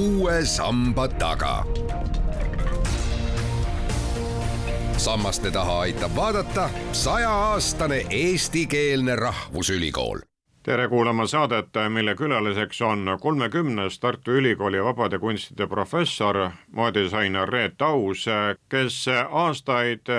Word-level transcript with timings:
uue 0.00 0.44
samba 0.44 1.08
taga. 1.08 1.64
sammaste 4.96 5.50
taha 5.50 5.80
aitab 5.80 6.16
vaadata 6.16 6.70
sajaaastane 6.92 8.06
eestikeelne 8.10 9.16
rahvusülikool 9.16 10.18
tere 10.62 10.88
kuulama 10.88 11.26
saadet, 11.26 11.68
mille 11.88 12.14
külaliseks 12.14 12.82
on 12.82 13.18
kolmekümnes 13.20 14.00
Tartu 14.00 14.30
Ülikooli 14.30 14.84
vabade 14.84 15.18
kunstide 15.18 15.66
professor, 15.66 16.50
moedisainer 16.72 17.48
Reet 17.48 17.82
Aus, 17.82 18.26
kes 18.68 19.06
aastaid 19.30 20.12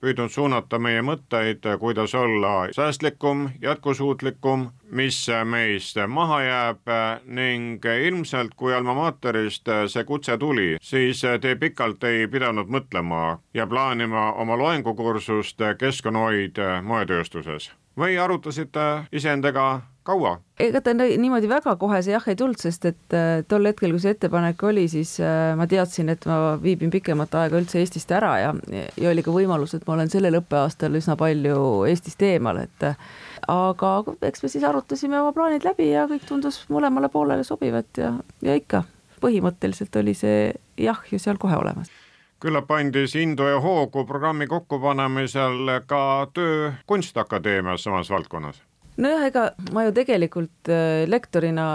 püüdnud 0.00 0.30
suunata 0.30 0.78
meie 0.78 1.02
mõtteid, 1.02 1.66
kuidas 1.78 2.14
olla 2.14 2.68
säästlikum, 2.72 3.48
jätkusuutlikum, 3.62 4.70
mis 4.90 5.18
meist 5.44 5.98
maha 6.08 6.40
jääb 6.42 6.92
ning 7.24 7.84
ilmselt 7.84 8.54
kui 8.56 8.74
Alma 8.74 8.94
Materist 8.94 9.68
see 9.86 10.04
kutse 10.04 10.38
tuli, 10.38 10.76
siis 10.82 11.22
te 11.40 11.54
pikalt 11.56 12.04
ei 12.04 12.26
pidanud 12.28 12.68
mõtlema 12.68 13.38
ja 13.54 13.66
plaanima 13.66 14.32
oma 14.32 14.56
loengukursust 14.58 15.62
Keskkonnahoid 15.78 16.58
moetööstuses. 16.82 17.70
Või 17.98 18.18
arutasite 18.18 19.04
iseendaga 19.12 19.80
kaua? 20.06 20.38
ega 20.60 20.80
ta 20.84 20.94
niimoodi 20.94 21.48
väga 21.48 21.74
kohe 21.80 22.00
see 22.04 22.14
jah 22.14 22.26
ei 22.28 22.36
tulnud, 22.36 22.60
sest 22.60 22.86
et 22.90 23.16
äh, 23.16 23.42
tol 23.48 23.68
hetkel, 23.68 23.94
kui 23.94 24.02
see 24.02 24.14
ettepanek 24.16 24.62
oli, 24.68 24.86
siis 24.92 25.16
äh, 25.24 25.52
ma 25.58 25.66
teadsin, 25.70 26.12
et 26.12 26.26
ma 26.28 26.56
viibin 26.62 26.92
pikemat 26.92 27.34
aega 27.42 27.60
üldse 27.60 27.80
Eestist 27.80 28.12
ära 28.16 28.32
ja, 28.42 28.52
ja 28.72 29.10
oli 29.12 29.24
ka 29.26 29.34
võimalus, 29.34 29.74
et 29.76 29.86
ma 29.88 29.96
olen 29.96 30.12
sellel 30.12 30.40
õppeaastal 30.40 30.96
üsna 31.00 31.16
palju 31.20 31.56
Eestist 31.90 32.22
eemal, 32.26 32.62
et 32.66 32.86
äh, 32.86 33.08
aga 33.48 33.94
eks 34.28 34.44
me 34.44 34.52
siis 34.52 34.66
arutasime 34.68 35.20
oma 35.20 35.34
plaanid 35.36 35.66
läbi 35.66 35.90
ja 35.92 36.06
kõik 36.10 36.28
tundus 36.28 36.62
mõlemale 36.72 37.12
poolele 37.12 37.46
sobivat 37.46 38.00
ja, 38.00 38.14
ja 38.44 38.56
ikka 38.58 38.84
põhimõtteliselt 39.20 39.96
oli 40.00 40.16
see 40.16 40.52
jah 40.80 41.02
ju 41.10 41.20
seal 41.20 41.40
kohe 41.40 41.58
olemas 41.60 41.92
küllap 42.40 42.70
andis 42.72 43.12
indu 43.20 43.44
ja 43.50 43.58
hoogu 43.60 44.06
programmi 44.08 44.46
kokkupanemisel 44.48 45.68
ka 45.86 46.02
töö 46.34 46.72
Kunstiakadeemias 46.88 47.84
samas 47.84 48.10
valdkonnas? 48.10 48.62
Nojah, 49.00 49.26
ega 49.30 49.48
ma 49.74 49.86
ju 49.86 49.96
tegelikult 49.96 50.70
äh, 50.72 51.02
lektorina 51.10 51.66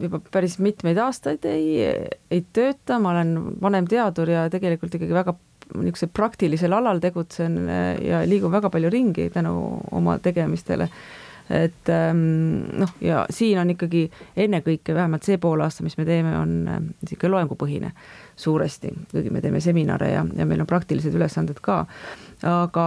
juba 0.00 0.18
päris 0.34 0.58
mitmeid 0.58 0.98
aastaid 0.98 1.44
ei, 1.46 1.82
ei 2.30 2.44
tööta, 2.52 2.98
ma 2.98 3.12
olen 3.14 3.34
vanemteadur 3.62 4.32
ja 4.32 4.46
tegelikult 4.50 4.96
ikkagi 4.98 5.14
väga 5.14 5.36
niisugusel 5.74 6.10
praktilisel 6.12 6.74
alal 6.76 7.00
tegutsen 7.02 7.60
äh, 7.68 7.84
ja 8.04 8.24
liigun 8.28 8.52
väga 8.52 8.70
palju 8.74 8.90
ringi 8.92 9.30
tänu 9.34 9.54
oma 9.94 10.18
tegemistele 10.22 10.90
et 11.50 11.88
ähm, 11.92 12.64
noh, 12.72 12.92
ja 13.04 13.24
siin 13.30 13.58
on 13.60 13.70
ikkagi 13.74 14.06
ennekõike 14.36 14.94
vähemalt 14.96 15.26
see 15.26 15.36
poolaasta, 15.40 15.84
mis 15.84 15.98
me 16.00 16.06
teeme, 16.08 16.32
on 16.38 16.54
niisugune 16.64 17.28
äh, 17.28 17.32
loengupõhine 17.34 17.90
suuresti, 18.40 18.92
kuigi 19.12 19.32
me 19.32 19.42
teeme 19.44 19.60
seminare 19.60 20.10
ja, 20.14 20.24
ja 20.24 20.46
meil 20.48 20.64
on 20.64 20.70
praktilised 20.70 21.14
ülesanded 21.14 21.60
ka. 21.64 21.84
aga 22.48 22.86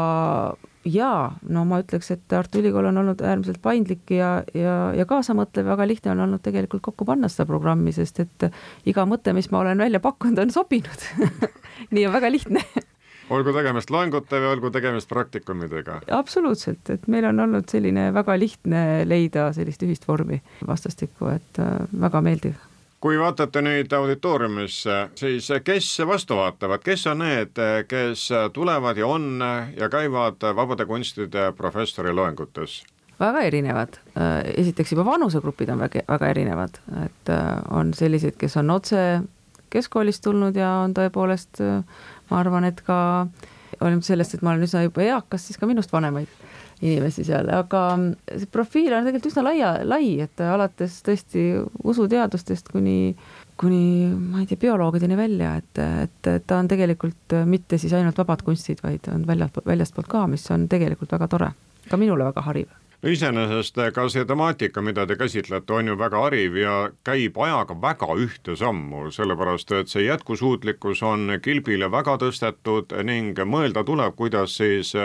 jaa, 0.88 1.38
no 1.49 1.63
ma 1.67 1.81
ütleks, 1.83 2.09
et 2.13 2.23
Tartu 2.31 2.61
Ülikool 2.61 2.89
on 2.89 3.02
olnud 3.03 3.21
äärmiselt 3.21 3.61
paindlik 3.63 4.11
ja, 4.13 4.41
ja, 4.57 4.77
ja 4.95 5.05
kaasamõtlev, 5.09 5.67
väga 5.67 5.88
lihtne 5.89 6.13
on 6.13 6.25
olnud 6.27 6.44
tegelikult 6.45 6.85
kokku 6.89 7.07
panna 7.07 7.29
seda 7.31 7.47
programmi, 7.49 7.94
sest 7.95 8.21
et 8.23 8.49
iga 8.88 9.05
mõte, 9.09 9.33
mis 9.38 9.49
ma 9.52 9.63
olen 9.63 9.83
välja 9.83 10.02
pakkunud, 10.03 10.39
on 10.44 10.53
sobinud. 10.53 11.07
Nii 11.94 12.07
on 12.07 12.16
väga 12.16 12.31
lihtne. 12.33 12.63
Olgu 13.33 13.52
tegemist 13.52 13.91
loengute 13.91 14.39
või 14.39 14.53
olgu 14.53 14.69
tegemist 14.71 15.09
praktikumidega? 15.11 15.97
absoluutselt, 16.16 16.88
et 16.94 17.09
meil 17.11 17.27
on 17.27 17.44
olnud 17.44 17.67
selline 17.67 18.07
väga 18.16 18.38
lihtne 18.39 18.83
leida 19.03 19.49
sellist 19.55 19.83
ühist 19.83 20.07
vormi 20.07 20.39
vastastikku, 20.67 21.27
et 21.35 21.59
äh, 21.59 21.75
väga 21.91 22.23
meeldiv 22.23 22.55
kui 23.08 23.16
vaatate 23.16 23.61
nüüd 23.63 23.94
auditooriumisse, 23.95 24.95
siis 25.16 25.45
kes 25.63 25.86
vastu 26.09 26.36
vaatavad, 26.36 26.81
kes 26.84 27.06
on 27.07 27.22
need, 27.23 27.56
kes 27.88 28.25
tulevad 28.51 29.00
ja 29.00 29.07
on 29.07 29.40
ja 29.78 29.88
käivad 29.88 30.44
vabade 30.56 30.84
kunstide 30.90 31.53
professori 31.56 32.12
loengutes? 32.12 32.81
väga 33.19 33.45
erinevad, 33.47 33.95
esiteks 34.57 34.91
juba 34.91 35.06
vanusegrupid 35.07 35.72
on 35.72 35.79
väga, 35.85 36.03
väga 36.09 36.34
erinevad, 36.35 36.81
et 37.06 37.31
äh, 37.31 37.47
on 37.72 37.94
selliseid, 37.95 38.35
kes 38.38 38.59
on 38.59 38.75
otse 38.75 39.06
keskkoolist 39.72 40.25
tulnud 40.28 40.59
ja 40.59 40.74
on 40.84 40.94
tõepoolest, 40.97 41.63
ma 42.28 42.41
arvan, 42.44 42.68
et 42.68 42.84
ka 42.84 43.00
hoolimata 43.79 44.12
sellest, 44.12 44.35
et 44.35 44.44
ma 44.44 44.51
olen 44.51 44.68
üsna 44.68 44.84
juba 44.84 45.07
eakas, 45.07 45.47
siis 45.47 45.57
ka 45.57 45.69
minust 45.69 45.95
vanemaid 45.95 46.28
inimesi 46.81 47.25
seal, 47.25 47.49
aga 47.53 47.83
see 48.29 48.49
profiil 48.53 48.93
on 48.93 49.07
tegelikult 49.07 49.31
üsna 49.31 49.43
laia, 49.49 49.73
lai, 49.88 50.19
et 50.25 50.41
alates 50.45 50.99
tõesti 51.05 51.45
usuteadustest 51.83 52.69
kuni, 52.73 53.15
kuni 53.57 54.09
ma 54.13 54.43
ei 54.43 54.49
tea, 54.49 54.61
bioloogideni 54.67 55.17
välja, 55.17 55.55
et, 55.61 55.83
et 56.05 56.33
ta 56.47 56.59
on 56.61 56.69
tegelikult 56.69 57.38
mitte 57.49 57.81
siis 57.81 57.95
ainult 57.97 58.17
vabad 58.21 58.45
kunstid, 58.45 58.83
vaid 58.85 59.09
on 59.13 59.25
väljast, 59.27 59.61
väljastpoolt 59.65 60.11
ka, 60.11 60.27
mis 60.29 60.45
on 60.53 60.67
tegelikult 60.69 61.17
väga 61.17 61.31
tore, 61.31 61.53
ka 61.89 61.97
minule 61.97 62.29
väga 62.29 62.45
hariv. 62.49 62.75
No 62.97 63.11
iseenesest 63.13 63.75
ka 63.94 64.07
see 64.09 64.25
temaatika, 64.25 64.81
mida 64.81 65.03
te 65.05 65.13
käsitlete, 65.19 65.73
on 65.73 65.91
ju 65.91 65.95
väga 65.99 66.21
hariv 66.23 66.55
ja 66.57 66.77
käib 67.05 67.35
ajaga 67.45 67.75
väga 67.81 68.07
ühte 68.17 68.55
sammu, 68.57 69.11
sellepärast 69.13 69.73
et 69.77 69.94
see 69.94 70.07
jätkusuutlikkus 70.07 71.03
on 71.05 71.35
kilbile 71.45 71.91
väga 71.94 72.17
tõstetud 72.23 72.95
ning 73.05 73.38
mõelda 73.45 73.85
tuleb, 73.85 74.17
kuidas 74.17 74.57
siis 74.57 74.95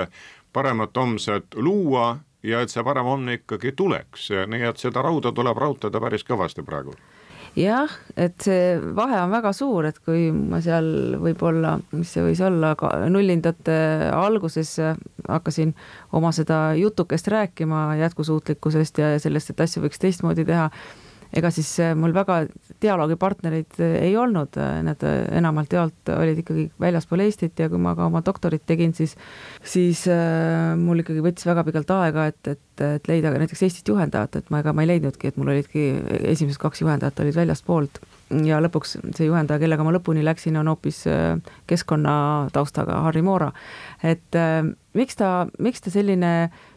paremat 0.52 0.96
homset 0.96 1.56
luua 1.56 2.18
ja 2.42 2.60
et 2.62 2.72
see 2.72 2.84
parem 2.84 3.06
homne 3.06 3.38
ikkagi 3.40 3.72
tuleks, 3.78 4.30
nii 4.50 4.68
et 4.68 4.80
seda 4.82 5.02
rauda 5.04 5.32
tuleb 5.32 5.58
rautada 5.58 6.00
päris 6.02 6.26
kõvasti 6.26 6.64
praegu. 6.66 6.94
Jah, 7.52 7.90
et 8.16 8.40
see 8.40 8.78
vahe 8.96 9.18
on 9.20 9.32
väga 9.34 9.50
suur, 9.52 9.84
et 9.84 9.98
kui 10.00 10.30
ma 10.32 10.62
seal 10.64 11.18
võib-olla, 11.20 11.74
mis 11.92 12.08
see 12.14 12.24
võis 12.24 12.40
olla, 12.40 12.70
nullindate 13.12 13.74
alguses 14.08 14.78
hakkasin 15.28 15.74
oma 16.16 16.30
seda 16.32 16.62
jutukest 16.80 17.28
rääkima 17.28 17.90
jätkusuutlikkusest 18.00 19.02
ja 19.04 19.12
sellest, 19.20 19.52
et 19.52 19.60
asju 19.66 19.84
võiks 19.84 20.00
teistmoodi 20.00 20.46
teha 20.48 20.70
ega 21.36 21.50
siis 21.54 21.70
äh, 21.80 21.92
mul 21.98 22.12
väga 22.14 22.42
dialoogipartnereid 22.82 23.80
äh, 23.80 23.94
ei 24.08 24.16
olnud, 24.20 24.56
äh, 24.60 24.80
nad 24.84 25.02
enamalt 25.04 25.72
jaolt 25.72 26.12
olid 26.12 26.42
ikkagi 26.42 26.66
väljaspool 26.82 27.24
Eestit 27.24 27.62
ja 27.62 27.68
kui 27.72 27.80
ma 27.82 27.94
ka 27.98 28.06
oma 28.10 28.22
doktorit 28.24 28.64
tegin, 28.68 28.92
siis, 28.96 29.16
siis 29.64 30.04
mul 30.80 31.02
ikkagi 31.02 31.24
võttis 31.24 31.48
väga 31.48 31.64
pikalt 31.66 31.92
aega, 31.96 32.26
et, 32.32 32.52
et, 32.54 32.84
et 32.98 33.08
leida 33.10 33.32
näiteks 33.36 33.64
Eestist 33.66 33.88
juhendajat, 33.88 34.40
et 34.40 34.50
ma, 34.52 34.62
ega 34.62 34.74
ma 34.76 34.84
ei 34.84 34.92
leidnudki, 34.94 35.32
et 35.32 35.40
mul 35.40 35.52
olidki 35.54 35.86
esimesed 36.34 36.60
kaks 36.62 36.84
juhendajat 36.84 37.24
olid 37.24 37.38
väljastpoolt 37.38 38.02
ja 38.46 38.60
lõpuks 38.62 38.96
see 39.16 39.26
juhendaja, 39.28 39.60
kellega 39.62 39.84
ma 39.84 39.92
lõpuni 39.94 40.24
läksin, 40.24 40.56
on 40.60 40.70
hoopis 40.72 41.02
keskkonnataustaga 41.70 43.02
Harri 43.06 43.22
Moora. 43.24 43.52
et 44.02 44.40
miks 44.96 45.16
ta, 45.16 45.30
miks 45.62 45.82
ta 45.84 45.92
selline 45.92 46.32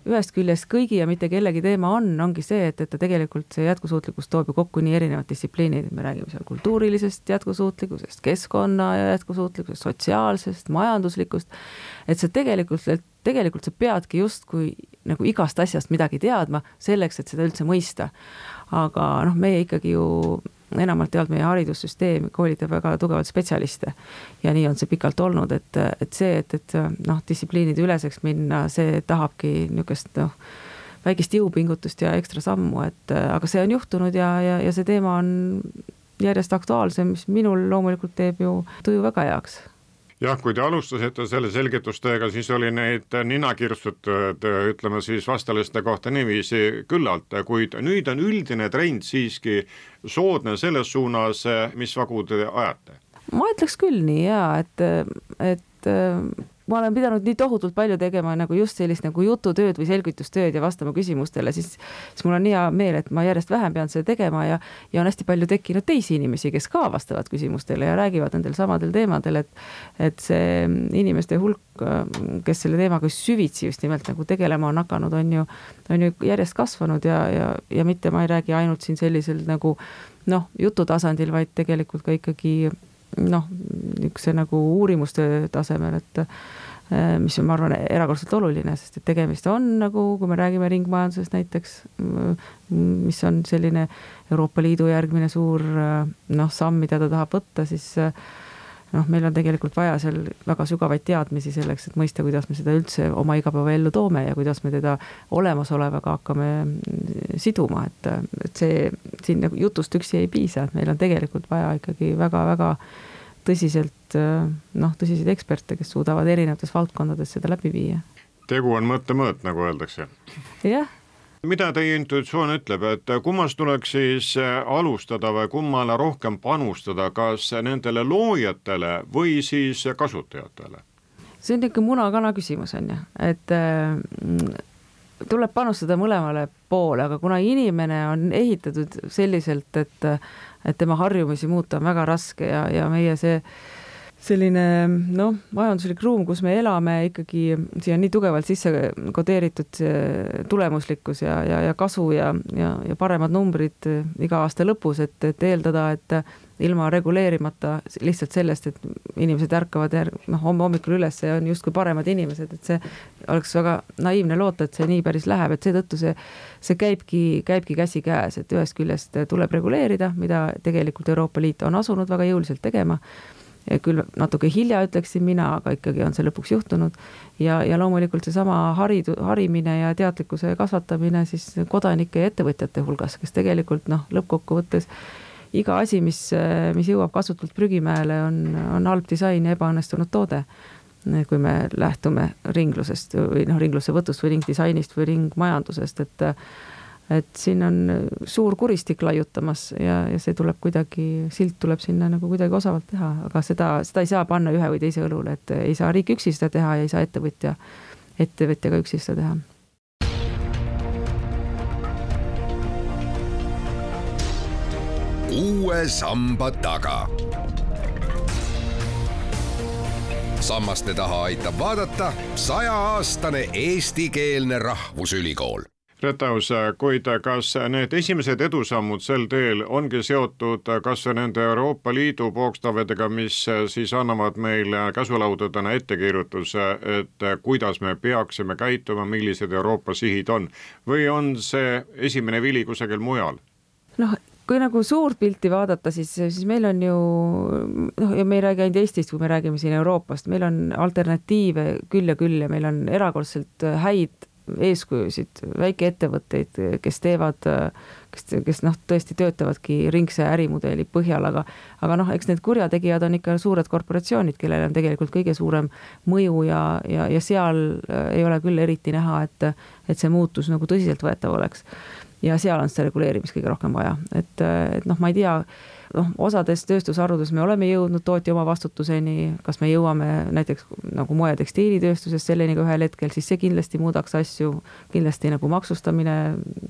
ühest 0.08 0.32
küljest 0.36 0.68
kõigi 0.72 1.00
ja 1.00 1.08
mitte 1.10 1.30
kellegi 1.32 1.62
teema 1.64 1.92
on, 1.98 2.08
ongi 2.22 2.44
see, 2.46 2.70
et, 2.70 2.82
et 2.82 2.92
ta 2.92 3.00
tegelikult, 3.02 3.48
see 3.56 3.66
jätkusuutlikkus 3.68 4.30
toob 4.32 4.52
ju 4.52 4.58
kokku 4.58 4.84
nii 4.86 4.96
erinevad 5.00 5.28
distsipliinid, 5.30 5.90
me 5.96 6.06
räägime 6.06 6.32
seal 6.32 6.46
kultuurilisest 6.48 7.30
jätkusuutlikkusest, 7.34 8.22
keskkonna 8.26 8.92
jätkusuutlikkusest, 9.02 9.88
sotsiaalsest, 9.90 10.72
majanduslikust, 10.74 11.60
et 12.08 12.22
see 12.22 12.32
tegelikult, 12.34 13.04
tegelikult 13.26 13.68
sa 13.68 13.74
peadki 13.74 14.22
justkui 14.24 14.74
nagu 15.10 15.26
igast 15.28 15.60
asjast 15.62 15.92
midagi 15.94 16.22
teadma, 16.22 16.64
selleks, 16.82 17.20
et 17.22 17.32
seda 17.32 17.46
üldse 17.48 17.68
mõista. 17.68 18.12
aga 18.74 19.04
noh, 19.28 19.36
meie 19.38 19.60
ikkagi 19.62 19.92
ju 19.94 20.06
enamalt 20.78 21.16
jaolt 21.16 21.30
meie 21.30 21.44
haridussüsteem 21.46 22.30
koolitab 22.34 22.72
väga 22.72 22.96
tugevalt 23.02 23.28
spetsialiste. 23.28 23.94
ja 24.44 24.54
nii 24.54 24.68
on 24.68 24.76
see 24.76 24.90
pikalt 24.92 25.20
olnud, 25.20 25.52
et, 25.52 25.82
et 26.02 26.14
see, 26.14 26.38
et, 26.42 26.54
et 26.54 26.78
noh, 27.08 27.22
distsipliinide 27.28 27.82
üleseks 27.82 28.24
minna, 28.24 28.66
see 28.70 29.02
tahabki 29.08 29.68
niisugust 29.70 30.10
noh, 30.18 30.34
väikest 31.06 31.38
jõupingutust 31.38 32.02
ja 32.02 32.16
ekstra 32.18 32.42
sammu, 32.42 32.82
et 32.88 33.14
aga 33.14 33.48
see 33.48 33.62
on 33.62 33.78
juhtunud 33.78 34.16
ja, 34.16 34.32
ja, 34.42 34.58
ja 34.66 34.74
see 34.74 34.88
teema 34.88 35.20
on 35.22 35.62
järjest 36.22 36.54
aktuaalsem, 36.54 37.14
mis 37.14 37.28
minul 37.28 37.70
loomulikult 37.70 38.16
teeb 38.16 38.42
ju 38.42 38.58
tuju 38.84 39.04
väga 39.06 39.30
heaks 39.30 39.60
jah, 40.22 40.40
kui 40.42 40.54
te 40.56 40.64
alustasite 40.64 41.26
selle 41.30 41.52
selgitustööga, 41.52 42.30
siis 42.32 42.50
oli 42.56 42.72
neid 42.74 43.16
ninakirstutud, 43.28 44.46
ütleme 44.72 45.02
siis 45.04 45.28
vastalaste 45.28 45.84
kohta 45.86 46.14
niiviisi 46.14 46.86
küllalt, 46.88 47.36
kuid 47.48 47.78
nüüd 47.84 48.10
on 48.12 48.24
üldine 48.24 48.70
trend 48.74 49.04
siiski 49.08 49.64
soodne 50.06 50.56
selles 50.58 50.92
suunas, 50.96 51.46
mis 51.76 51.96
vagu 51.98 52.24
te 52.28 52.46
ajate? 52.46 53.02
ma 53.34 53.48
ütleks 53.50 53.74
küll 53.82 54.04
nii 54.06 54.28
jaa, 54.28 54.60
et, 54.62 54.84
et 55.42 55.90
ma 56.68 56.80
olen 56.80 56.94
pidanud 56.94 57.26
nii 57.26 57.36
tohutult 57.38 57.76
palju 57.76 57.98
tegema 58.02 58.34
nagu 58.38 58.54
just 58.58 58.80
sellist 58.80 59.06
nagu 59.06 59.22
jututööd 59.22 59.78
või 59.78 59.88
selgitustööd 59.90 60.56
ja 60.56 60.62
vastama 60.64 60.94
küsimustele, 60.96 61.54
siis, 61.54 61.76
siis 62.14 62.26
mul 62.26 62.38
on 62.40 62.48
hea 62.50 62.64
meel, 62.74 62.98
et 63.02 63.12
ma 63.14 63.26
järjest 63.26 63.52
vähem 63.54 63.76
pean 63.76 63.92
seda 63.92 64.08
tegema 64.08 64.46
ja, 64.48 64.60
ja 64.94 65.02
on 65.02 65.10
hästi 65.10 65.28
palju 65.28 65.50
tekkinud 65.52 65.86
teisi 65.86 66.18
inimesi, 66.18 66.52
kes 66.56 66.68
ka 66.74 66.88
vastavad 66.94 67.30
küsimustele 67.30 67.92
ja 67.92 67.98
räägivad 68.00 68.34
nendel 68.38 68.58
samadel 68.58 68.94
teemadel, 68.96 69.44
et, 69.44 69.62
et 70.00 70.26
see 70.26 70.66
inimeste 70.98 71.38
hulk, 71.42 71.62
kes 72.48 72.66
selle 72.66 72.80
teemaga 72.82 73.12
süvitsi 73.12 73.70
just 73.70 73.86
nimelt 73.86 74.08
nagu 74.10 74.26
tegelema 74.26 74.72
on 74.72 74.82
hakanud, 74.82 75.14
on 75.14 75.38
ju, 75.40 75.46
on 75.94 76.08
ju 76.08 76.18
järjest 76.26 76.58
kasvanud 76.58 77.06
ja, 77.06 77.22
ja, 77.30 77.54
ja 77.70 77.86
mitte 77.86 78.12
ma 78.12 78.26
ei 78.26 78.32
räägi 78.32 78.58
ainult 78.58 78.82
siin 78.82 78.98
sellisel 78.98 79.44
nagu 79.46 79.76
noh, 80.32 80.50
jutu 80.60 80.86
tasandil, 80.86 81.30
vaid 81.36 81.54
tegelikult 81.54 82.06
ka 82.06 82.16
ikkagi 82.16 82.72
noh, 83.22 83.50
niisuguse 83.52 84.34
nagu 84.36 84.60
uurimustöö 84.80 85.46
tasemel, 85.52 86.00
et 86.02 86.22
eh, 86.24 87.16
mis 87.22 87.40
on, 87.40 87.48
ma 87.48 87.56
arvan, 87.58 87.76
erakordselt 87.90 88.34
oluline, 88.38 88.76
sest 88.80 89.00
et 89.00 89.08
tegemist 89.08 89.48
on 89.52 89.76
nagu, 89.82 90.08
kui 90.20 90.32
me 90.32 90.40
räägime 90.40 90.70
ringmajandusest 90.72 91.36
näiteks, 91.36 91.76
mis 92.72 93.24
on 93.28 93.42
selline 93.48 93.88
Euroopa 94.32 94.64
Liidu 94.66 94.90
järgmine 94.92 95.30
suur 95.32 95.64
noh, 95.66 96.52
samm, 96.52 96.82
mida 96.84 97.00
ta 97.02 97.10
tahab 97.12 97.40
võtta, 97.40 97.66
siis 97.70 97.94
noh, 98.94 99.08
meil 99.12 99.26
on 99.28 99.34
tegelikult 99.36 99.76
vaja 99.78 99.96
seal 100.02 100.22
väga 100.48 100.66
sügavaid 100.70 101.04
teadmisi 101.08 101.54
selleks, 101.56 101.90
et 101.90 101.98
mõista, 102.00 102.24
kuidas 102.26 102.48
me 102.50 102.58
seda 102.58 102.76
üldse 102.78 103.10
oma 103.12 103.38
igapäevaellu 103.40 103.92
toome 103.96 104.26
ja 104.28 104.36
kuidas 104.38 104.62
me 104.64 104.72
teda 104.74 104.98
olemasolevaga 105.36 106.18
hakkame 106.18 106.50
siduma, 107.42 107.86
et, 107.90 108.12
et 108.46 108.64
see 108.64 108.90
siin 109.26 109.44
nagu 109.46 109.58
jutust 109.60 109.96
üksi 110.00 110.22
ei 110.24 110.32
piisa, 110.32 110.66
et 110.66 110.78
meil 110.78 110.92
on 110.92 111.00
tegelikult 111.02 111.50
vaja 111.52 111.74
ikkagi 111.80 112.14
väga-väga 112.20 112.76
tõsiselt 113.46 114.18
noh, 114.18 114.94
tõsiseid 115.00 115.30
eksperte, 115.34 115.78
kes 115.78 115.92
suudavad 115.94 116.28
erinevates 116.32 116.74
valdkondades 116.74 117.36
seda 117.38 117.52
läbi 117.52 117.74
viia. 117.74 118.04
tegu 118.50 118.74
on 118.78 118.86
mõttemõõt, 118.90 119.44
nagu 119.46 119.66
öeldakse. 119.66 120.08
jah 120.64 120.90
mida 121.46 121.72
teie 121.74 121.96
intuitsioon 122.00 122.54
ütleb, 122.58 122.84
et 122.90 123.12
kummast 123.24 123.58
tuleks 123.58 123.96
siis 123.96 124.32
äh, 124.42 124.60
alustada 124.66 125.32
või 125.36 125.48
kummale 125.52 125.98
rohkem 125.98 126.40
panustada, 126.42 127.10
kas 127.16 127.52
nendele 127.66 128.04
loojatele 128.04 128.98
või 129.14 129.42
siis 129.46 129.86
kasutajatele? 129.98 130.84
see 131.46 131.54
on 131.54 131.62
niisugune 131.62 131.86
muna-kana 131.86 132.32
küsimus 132.34 132.74
on 132.74 132.90
ju, 132.90 132.98
et 133.22 133.54
äh, 133.54 134.00
tuleb 135.30 135.54
panustada 135.54 135.98
mõlemale 135.98 136.48
poole, 136.70 137.06
aga 137.06 137.20
kuna 137.22 137.38
inimene 137.38 138.02
on 138.10 138.32
ehitatud 138.34 139.00
selliselt, 139.08 139.70
et 139.78 140.12
et 140.66 140.78
tema 140.78 140.96
harjumusi 140.98 141.46
muuta 141.46 141.78
on 141.78 141.86
väga 141.86 142.06
raske 142.10 142.48
ja, 142.50 142.64
ja 142.74 142.88
meie 142.90 143.14
see 143.22 143.36
äh, 143.38 143.52
selline 144.26 144.66
noh, 144.90 145.36
majanduslik 145.56 146.02
ruum, 146.04 146.24
kus 146.26 146.42
me 146.46 146.56
elame 146.60 146.96
ikkagi, 147.10 147.44
siia 147.84 147.98
on 147.98 148.04
nii 148.04 148.14
tugevalt 148.14 148.48
sisse 148.48 148.72
kodeeritud 149.16 149.82
tulemuslikkus 150.50 151.22
ja, 151.26 151.42
ja, 151.46 151.62
ja 151.68 151.76
kasu 151.78 152.10
ja, 152.16 152.32
ja, 152.58 152.72
ja 152.88 152.98
paremad 153.00 153.34
numbrid 153.36 153.90
iga 154.26 154.42
aasta 154.46 154.66
lõpus, 154.66 155.04
et, 155.06 155.18
et 155.30 155.46
eeldada, 155.46 155.92
et 155.96 156.18
ilma 156.60 156.90
reguleerimata 156.90 157.80
lihtsalt 158.02 158.32
sellest, 158.32 158.68
et 158.68 158.78
inimesed 159.20 159.52
ärkavad 159.54 159.96
noh, 160.32 160.42
homme 160.42 160.64
hommikul 160.64 160.96
üles 160.98 161.20
ja 161.24 161.36
on 161.36 161.50
justkui 161.50 161.74
paremad 161.76 162.08
inimesed, 162.08 162.54
et 162.56 162.70
see 162.70 162.80
oleks 163.28 163.56
väga 163.58 163.78
naiivne 164.06 164.38
loota, 164.40 164.66
et 164.66 164.78
see 164.78 164.88
nii 164.90 165.04
päris 165.06 165.28
läheb, 165.28 165.56
et 165.56 165.68
seetõttu 165.68 166.00
see, 166.00 166.16
see 166.64 166.80
käibki, 166.80 167.24
käibki 167.46 167.76
käsikäes, 167.76 168.40
et 168.40 168.56
ühest 168.56 168.78
küljest 168.78 169.20
tuleb 169.30 169.52
reguleerida, 169.58 170.14
mida 170.16 170.48
tegelikult 170.64 171.12
Euroopa 171.12 171.44
Liit 171.44 171.68
on 171.68 171.76
asunud 171.76 172.10
väga 172.10 172.32
jõuliselt 172.32 172.64
tegema 172.64 173.02
küll 173.82 174.04
natuke 174.18 174.50
hilja, 174.52 174.84
ütleksin 174.86 175.24
mina, 175.26 175.56
aga 175.60 175.74
ikkagi 175.76 176.04
on 176.06 176.14
see 176.14 176.26
lõpuks 176.28 176.52
juhtunud. 176.54 176.98
ja, 177.40 177.64
ja 177.66 177.80
loomulikult 177.82 178.24
seesama 178.24 178.76
haridu-, 178.78 179.18
harimine 179.26 179.80
ja 179.80 179.94
teadlikkuse 179.96 180.56
kasvatamine 180.56 181.26
siis 181.26 181.48
kodanike 181.70 182.22
ja 182.22 182.32
ettevõtjate 182.32 182.86
hulgas, 182.86 183.18
kes 183.18 183.34
tegelikult 183.36 183.90
noh, 183.92 184.06
lõppkokkuvõttes 184.14 184.88
iga 185.56 185.80
asi, 185.80 186.02
mis, 186.04 186.20
mis 186.76 186.88
jõuab 186.90 187.14
kasutult 187.16 187.54
prügimäele, 187.56 188.22
on, 188.28 188.40
on 188.78 188.88
halb 188.92 189.08
disain 189.10 189.46
ja 189.46 189.56
ebaõnnestunud 189.56 190.12
toode. 190.12 190.44
kui 191.30 191.38
me 191.38 191.70
lähtume 191.78 192.32
ringlusest 192.56 193.14
või 193.14 193.44
noh, 193.46 193.60
ringluse 193.62 193.94
võtust 193.94 194.24
või 194.24 194.32
ringdisainist 194.36 194.96
või 194.98 195.06
ringmajandusest, 195.12 196.00
et 196.00 196.24
et 197.10 197.28
siin 197.38 197.64
on 197.64 198.10
suur 198.26 198.56
kuristik 198.56 199.02
laiutamas 199.06 199.72
ja, 199.80 200.06
ja 200.10 200.20
see 200.20 200.34
tuleb 200.34 200.58
kuidagi, 200.62 201.28
silt 201.34 201.60
tuleb 201.60 201.80
sinna 201.80 202.10
nagu 202.10 202.30
kuidagi 202.30 202.54
osavalt 202.58 202.88
teha, 202.92 203.12
aga 203.30 203.42
seda, 203.46 203.72
seda 203.86 204.06
ei 204.06 204.10
saa 204.10 204.26
panna 204.26 204.54
ühe 204.56 204.70
või 204.74 204.82
teise 204.82 205.06
õlule, 205.06 205.38
et 205.38 205.58
ei 205.60 205.76
saa 205.78 205.92
riik 205.96 206.16
üksi 206.16 206.34
seda 206.34 206.50
teha 206.58 206.80
ja 206.80 206.88
ei 206.88 206.90
saa 206.92 207.06
ettevõtja, 207.06 207.56
ettevõtja 208.20 208.74
ka 208.74 208.82
üksi 208.86 209.02
seda 209.02 209.22
teha. 209.22 209.36
uue 215.36 215.88
samba 215.92 216.48
taga. 216.52 217.10
sammaste 220.40 220.94
taha 220.94 221.24
aitab 221.24 221.60
vaadata 221.60 222.14
sajaaastane 222.36 223.50
eestikeelne 223.54 224.60
rahvusülikool 224.60 225.66
Retaus, 226.04 226.50
kuid 226.78 227.08
kas 227.24 227.54
need 227.72 227.94
esimesed 227.96 228.42
edusammud 228.44 229.00
sel 229.02 229.30
teel 229.32 229.64
ongi 229.64 230.02
seotud 230.04 230.68
kas 230.84 231.06
nende 231.16 231.44
Euroopa 231.44 231.94
Liidu 231.96 232.32
pookstavedega, 232.36 233.08
mis 233.10 233.38
siis 233.72 233.94
annavad 233.96 234.36
meile 234.36 234.90
käsulaudadena 234.96 235.72
ettekirjutuse, 235.80 236.68
et 237.00 237.28
kuidas 237.42 237.82
me 237.82 237.96
peaksime 237.96 238.60
käituma, 238.60 239.06
millised 239.06 239.52
Euroopa 239.56 239.96
sihid 239.96 240.30
on 240.30 240.50
või 240.88 241.08
on 241.10 241.36
see 241.40 241.82
esimene 241.96 242.42
vili 242.44 242.66
kusagil 242.66 243.00
mujal? 243.00 243.40
noh, 243.98 244.18
kui 244.48 244.60
nagu 244.60 244.84
suurt 244.84 245.20
pilti 245.20 245.50
vaadata, 245.52 245.92
siis, 245.96 246.12
siis 246.20 246.44
meil 246.46 246.68
on 246.70 246.84
ju 246.84 246.96
noh, 247.88 248.16
ja 248.20 248.26
me 248.28 248.40
ei 248.40 248.46
räägi 248.46 248.68
ainult 248.68 248.84
Eestist, 248.84 249.16
kui 249.16 249.22
me 249.22 249.32
räägime 249.32 249.58
siin 249.62 249.74
Euroopast, 249.80 250.28
meil 250.28 250.44
on 250.44 250.62
alternatiive 250.76 251.68
küll 251.90 252.12
ja 252.12 252.20
küll 252.20 252.44
ja 252.44 252.52
meil 252.52 252.68
on 252.68 252.86
erakordselt 252.92 253.64
häid 253.82 254.28
eeskujusid, 254.70 255.42
väikeettevõtteid, 255.60 256.60
kes 256.84 257.00
teevad, 257.04 257.48
kes, 258.14 258.28
kes 258.46 258.62
noh, 258.66 258.76
tõesti 258.90 259.18
töötavadki 259.18 259.78
ringse 259.94 260.26
ärimudeli 260.28 260.86
põhjal, 260.86 261.26
aga 261.30 261.46
aga 261.86 261.98
noh, 262.02 262.12
eks 262.14 262.30
need 262.30 262.42
kurjategijad 262.46 263.06
on 263.08 263.18
ikka 263.20 263.38
suured 263.42 263.70
korporatsioonid, 263.72 264.38
kellel 264.42 264.68
on 264.68 264.76
tegelikult 264.76 265.14
kõige 265.14 265.36
suurem 265.38 265.70
mõju 266.10 266.46
ja, 266.50 266.64
ja, 266.90 267.08
ja 267.12 267.22
seal 267.24 267.62
äh, 267.90 268.10
ei 268.20 268.26
ole 268.26 268.40
küll 268.44 268.62
eriti 268.62 268.96
näha, 268.96 269.24
et 269.26 269.50
et 269.90 270.00
see 270.00 270.10
muutus 270.10 270.50
nagu 270.50 270.66
tõsiseltvõetav 270.70 271.34
oleks. 271.36 271.66
ja 272.22 272.38
seal 272.42 272.60
on 272.60 272.70
seda 272.72 272.90
reguleerimist 272.90 273.36
kõige 273.36 273.52
rohkem 273.52 273.74
vaja, 273.74 273.98
et, 274.16 274.42
et 274.42 274.86
noh, 274.90 275.00
ma 275.00 275.12
ei 275.12 275.20
tea 275.20 275.40
noh, 275.96 276.12
osades 276.28 276.66
tööstusharudes 276.68 277.32
me 277.36 277.42
oleme 277.44 277.70
jõudnud 277.70 278.04
tootja 278.06 278.36
omavastutuseni, 278.36 279.36
kas 279.46 279.62
me 279.62 279.70
jõuame 279.72 280.10
näiteks 280.36 280.68
nagu 280.96 281.18
moe- 281.18 281.32
ja 281.32 281.40
tekstiilitööstuses 281.40 282.26
selleni 282.26 282.56
ka 282.58 282.66
ühel 282.66 282.86
hetkel, 282.88 283.12
siis 283.14 283.28
see 283.32 283.40
kindlasti 283.42 283.82
muudaks 283.82 284.16
asju, 284.20 284.54
kindlasti 284.94 285.34
nagu 285.34 285.50
maksustamine 285.52 286.18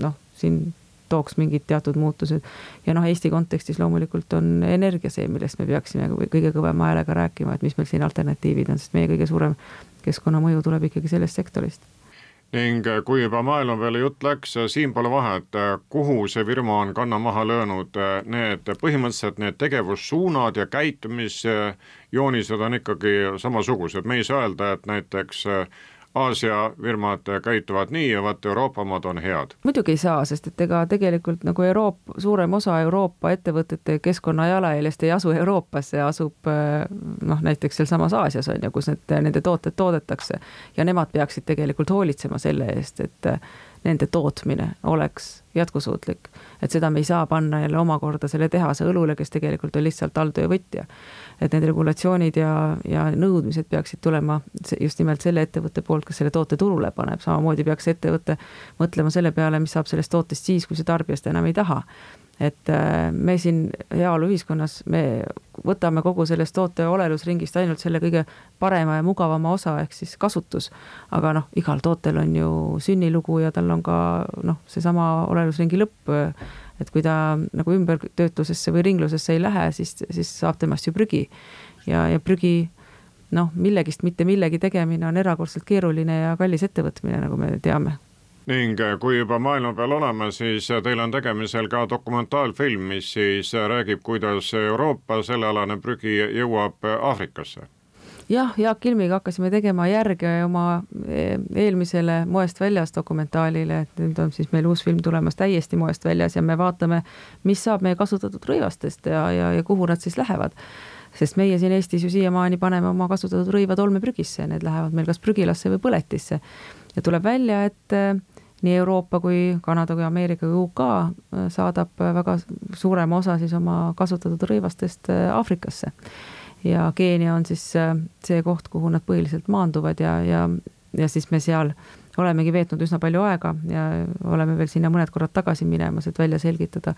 noh, 0.02 0.16
siin 0.40 0.62
tooks 1.10 1.38
mingid 1.38 1.66
teatud 1.68 1.98
muutused. 2.02 2.42
ja 2.86 2.94
noh, 2.94 3.06
Eesti 3.06 3.30
kontekstis 3.30 3.80
loomulikult 3.80 4.34
on 4.34 4.64
energia 4.64 5.10
see, 5.14 5.28
millest 5.30 5.60
me 5.60 5.68
peaksime 5.70 6.10
kõige 6.32 6.54
kõvema 6.56 6.92
häälega 6.92 7.20
rääkima, 7.22 7.56
et 7.56 7.66
mis 7.66 7.78
meil 7.78 7.90
siin 7.90 8.06
alternatiivid 8.06 8.72
on, 8.74 8.82
sest 8.82 8.98
meie 8.98 9.10
kõige 9.12 9.30
suurem 9.30 9.54
keskkonnamõju 10.06 10.66
tuleb 10.66 10.90
ikkagi 10.90 11.12
sellest 11.12 11.42
sektorist 11.42 11.86
ning 12.56 12.88
äh, 12.88 13.02
kui 13.06 13.22
juba 13.24 13.42
maailma 13.44 13.76
peale 13.80 14.00
jutt 14.00 14.24
läks, 14.24 14.56
äh, 14.58 14.68
siin 14.72 14.94
pole 14.96 15.10
vahet, 15.12 15.48
äh, 15.60 15.76
kuhu 15.92 16.28
see 16.32 16.46
firma 16.48 16.80
on 16.84 16.94
kanna 16.96 17.20
maha 17.20 17.44
löönud, 17.48 18.00
need 18.32 18.72
põhimõtteliselt 18.82 19.42
need 19.44 19.58
tegevussuunad 19.62 20.58
ja 20.60 20.66
käitumisjoonised 20.72 22.66
on 22.68 22.80
ikkagi 22.80 23.16
samasugused, 23.42 24.08
me 24.08 24.22
ei 24.22 24.28
saa 24.28 24.46
öelda, 24.46 24.72
et 24.78 24.88
näiteks 24.90 25.46
Aasia 26.16 26.72
firmad 26.82 27.28
käituvad 27.44 27.92
nii 27.92 28.12
ja 28.12 28.24
vaat 28.24 28.46
Euroopa 28.46 28.82
omad 28.82 29.06
on 29.06 29.18
head. 29.18 29.56
muidugi 29.64 29.92
ei 29.92 29.98
saa, 29.98 30.26
sest 30.26 30.48
et 30.48 30.62
ega 30.62 30.86
tegelikult 30.86 31.44
nagu 31.44 31.62
Euroopa, 31.62 32.14
suurem 32.18 32.54
osa 32.54 32.80
Euroopa 32.80 33.32
ettevõtete 33.32 34.00
keskkonna 34.00 34.48
jalajäljest 34.48 35.04
ei 35.04 35.12
asu 35.12 35.32
Euroopas, 35.32 35.90
see 35.90 36.02
asub 36.02 36.52
noh, 37.22 37.42
näiteks 37.42 37.78
sealsamas 37.78 38.14
Aasias 38.14 38.50
on 38.50 38.64
ju, 38.64 38.72
kus 38.72 38.88
need, 38.88 39.16
nende 39.22 39.42
tooted 39.42 39.76
toodetakse 39.76 40.40
ja 40.78 40.86
nemad 40.86 41.12
peaksid 41.12 41.44
tegelikult 41.46 41.90
hoolitsema 41.90 42.38
selle 42.38 42.72
eest, 42.76 43.00
et 43.00 43.32
nende 43.86 44.08
tootmine 44.12 44.72
oleks 44.84 45.44
jätkusuutlik. 45.56 46.30
et 46.62 46.72
seda 46.72 46.90
me 46.90 47.00
ei 47.00 47.08
saa 47.08 47.26
panna 47.26 47.62
jälle 47.62 47.78
omakorda 47.78 48.28
selle 48.28 48.50
tehase 48.50 48.86
õlule, 48.86 49.16
kes 49.16 49.30
tegelikult 49.30 49.76
on 49.76 49.84
lihtsalt 49.84 50.18
alltöövõtja 50.18 50.86
et 51.42 51.54
need 51.54 51.66
regulatsioonid 51.68 52.38
ja, 52.40 52.52
ja 52.88 53.06
nõudmised 53.16 53.68
peaksid 53.70 54.02
tulema 54.04 54.40
just 54.80 55.00
nimelt 55.02 55.24
selle 55.26 55.44
ettevõtte 55.46 55.84
poolt, 55.86 56.06
kes 56.08 56.22
selle 56.22 56.32
toote 56.34 56.58
turule 56.60 56.92
paneb, 56.96 57.22
samamoodi 57.24 57.66
peaks 57.68 57.90
ettevõte 57.92 58.38
mõtlema 58.80 59.12
selle 59.14 59.34
peale, 59.36 59.60
mis 59.60 59.76
saab 59.76 59.90
sellest 59.92 60.14
tootest 60.14 60.48
siis, 60.48 60.68
kui 60.68 60.78
see 60.80 60.88
tarbijast 60.88 61.28
enam 61.32 61.48
ei 61.50 61.56
taha. 61.56 61.82
et 62.40 62.70
äh, 62.70 63.12
me 63.12 63.38
siin 63.38 63.70
heaoluühiskonnas, 63.96 64.84
me 64.92 65.24
võtame 65.66 66.04
kogu 66.06 66.26
sellest 66.26 66.56
toote 66.56 66.88
olelusringist 66.88 67.58
ainult 67.60 67.82
selle 67.82 68.00
kõige 68.04 68.26
parema 68.60 69.00
ja 69.00 69.06
mugavama 69.06 69.56
osa, 69.56 69.78
ehk 69.82 69.94
siis 69.94 70.16
kasutus. 70.22 70.72
aga 71.12 71.34
noh, 71.34 71.48
igal 71.56 71.82
tootel 71.84 72.18
on 72.22 72.36
ju 72.36 72.52
sünnilugu 72.80 73.40
ja 73.44 73.52
tal 73.52 73.70
on 73.72 73.84
ka 73.84 73.98
noh, 74.44 74.62
seesama 74.68 75.26
olelusringi 75.30 75.80
lõpp. 75.82 76.16
et 76.80 76.90
kui 76.92 77.02
ta 77.02 77.38
nagu 77.38 77.72
ümbertöötlusesse 77.72 78.72
või 78.72 78.84
ringlusesse 78.84 79.34
ei 79.34 79.42
lähe, 79.42 79.72
siis, 79.72 79.96
siis 80.10 80.40
saab 80.40 80.58
temast 80.60 80.88
ju 80.88 80.94
prügi. 80.94 81.30
ja, 81.86 82.08
ja 82.10 82.20
prügi 82.20 82.70
noh, 83.32 83.52
millegist 83.56 84.04
mitte 84.04 84.26
millegi 84.26 84.60
tegemine 84.60 85.08
on 85.08 85.18
erakordselt 85.18 85.66
keeruline 85.66 86.20
ja 86.20 86.36
kallis 86.38 86.64
ettevõtmine, 86.64 87.22
nagu 87.26 87.38
me 87.38 87.58
teame 87.62 87.98
ning 88.48 88.80
äh, 88.80 88.98
kui 89.02 89.18
juba 89.18 89.40
maailma 89.40 89.74
peal 89.74 89.96
oleme, 89.98 90.30
siis 90.32 90.70
äh, 90.72 90.82
teil 90.84 91.00
on 91.02 91.12
tegemisel 91.12 91.70
ka 91.70 91.86
dokumentaalfilm, 91.90 92.90
mis 92.94 93.14
siis 93.14 93.54
äh, 93.56 93.68
räägib, 93.70 94.04
kuidas 94.04 94.54
Euroopa 94.54 95.22
sellealane 95.24 95.80
prügi 95.82 96.20
jõuab 96.20 96.86
Aafrikasse 97.02 97.66
jah, 98.30 98.54
Jaak 98.58 98.86
Ilmiga 98.86 99.20
hakkasime 99.20 99.50
tegema 99.54 99.88
järge 99.90 100.30
oma 100.46 100.84
eelmisele 101.56 102.24
Moest 102.26 102.60
väljas 102.62 102.94
dokumentaalile, 102.96 103.80
et 103.86 104.02
nüüd 104.02 104.20
on 104.22 104.34
siis 104.34 104.50
meil 104.54 104.66
uus 104.70 104.82
film 104.86 105.02
tulemas 105.06 105.38
täiesti 105.38 105.78
moest 105.78 106.06
väljas 106.06 106.36
ja 106.36 106.42
me 106.42 106.58
vaatame, 106.58 107.04
mis 107.44 107.64
saab 107.64 107.86
meie 107.86 107.98
kasutatud 107.98 108.46
rõivastest 108.50 109.10
ja, 109.10 109.28
ja, 109.32 109.52
ja 109.58 109.64
kuhu 109.64 109.86
nad 109.90 110.02
siis 110.02 110.18
lähevad. 110.18 110.58
sest 111.16 111.38
meie 111.38 111.58
siin 111.60 111.72
Eestis 111.72 112.04
ju 112.04 112.10
siiamaani 112.10 112.58
paneme 112.58 112.88
oma 112.88 113.08
kasutatud 113.08 113.54
rõivad 113.54 113.80
olmeprügisse, 113.80 114.48
need 114.48 114.64
lähevad 114.64 114.94
meil 114.94 115.06
kas 115.06 115.20
prügilasse 115.20 115.70
või 115.70 115.80
põletisse. 115.80 116.40
ja 116.96 117.02
tuleb 117.02 117.24
välja, 117.24 117.64
et 117.66 117.94
nii 118.62 118.76
Euroopa 118.76 119.20
kui 119.20 119.58
Kanada 119.62 119.96
kui 119.96 120.04
Ameerika 120.04 120.48
kui 120.48 120.56
UK 120.56 120.82
äh, 120.86 121.48
saadab 121.50 122.02
äh, 122.02 122.14
väga 122.16 122.38
suurema 122.74 123.18
osa 123.18 123.38
siis 123.38 123.54
oma 123.54 123.94
kasutatud 123.98 124.48
rõivastest 124.50 125.12
äh, 125.12 125.30
Aafrikasse. 125.36 125.92
ja 126.64 126.92
Keenia 126.96 127.36
on 127.36 127.46
siis 127.46 127.64
see 128.26 128.42
koht, 128.44 128.68
kuhu 128.74 128.90
nad 128.90 129.04
põhiliselt 129.06 129.48
maanduvad 129.48 130.00
ja, 130.02 130.18
ja, 130.26 130.50
ja 130.98 131.08
siis 131.08 131.30
me 131.32 131.40
seal 131.40 131.74
olemegi 132.18 132.54
veetnud 132.54 132.82
üsna 132.82 133.00
palju 133.00 133.22
aega 133.22 133.56
ja 133.70 133.84
oleme 134.24 134.58
veel 134.58 134.72
sinna 134.72 134.90
mõned 134.90 135.12
korrad 135.14 135.34
tagasi 135.36 135.66
minemas, 135.66 136.08
et 136.08 136.20
välja 136.20 136.40
selgitada, 136.40 136.96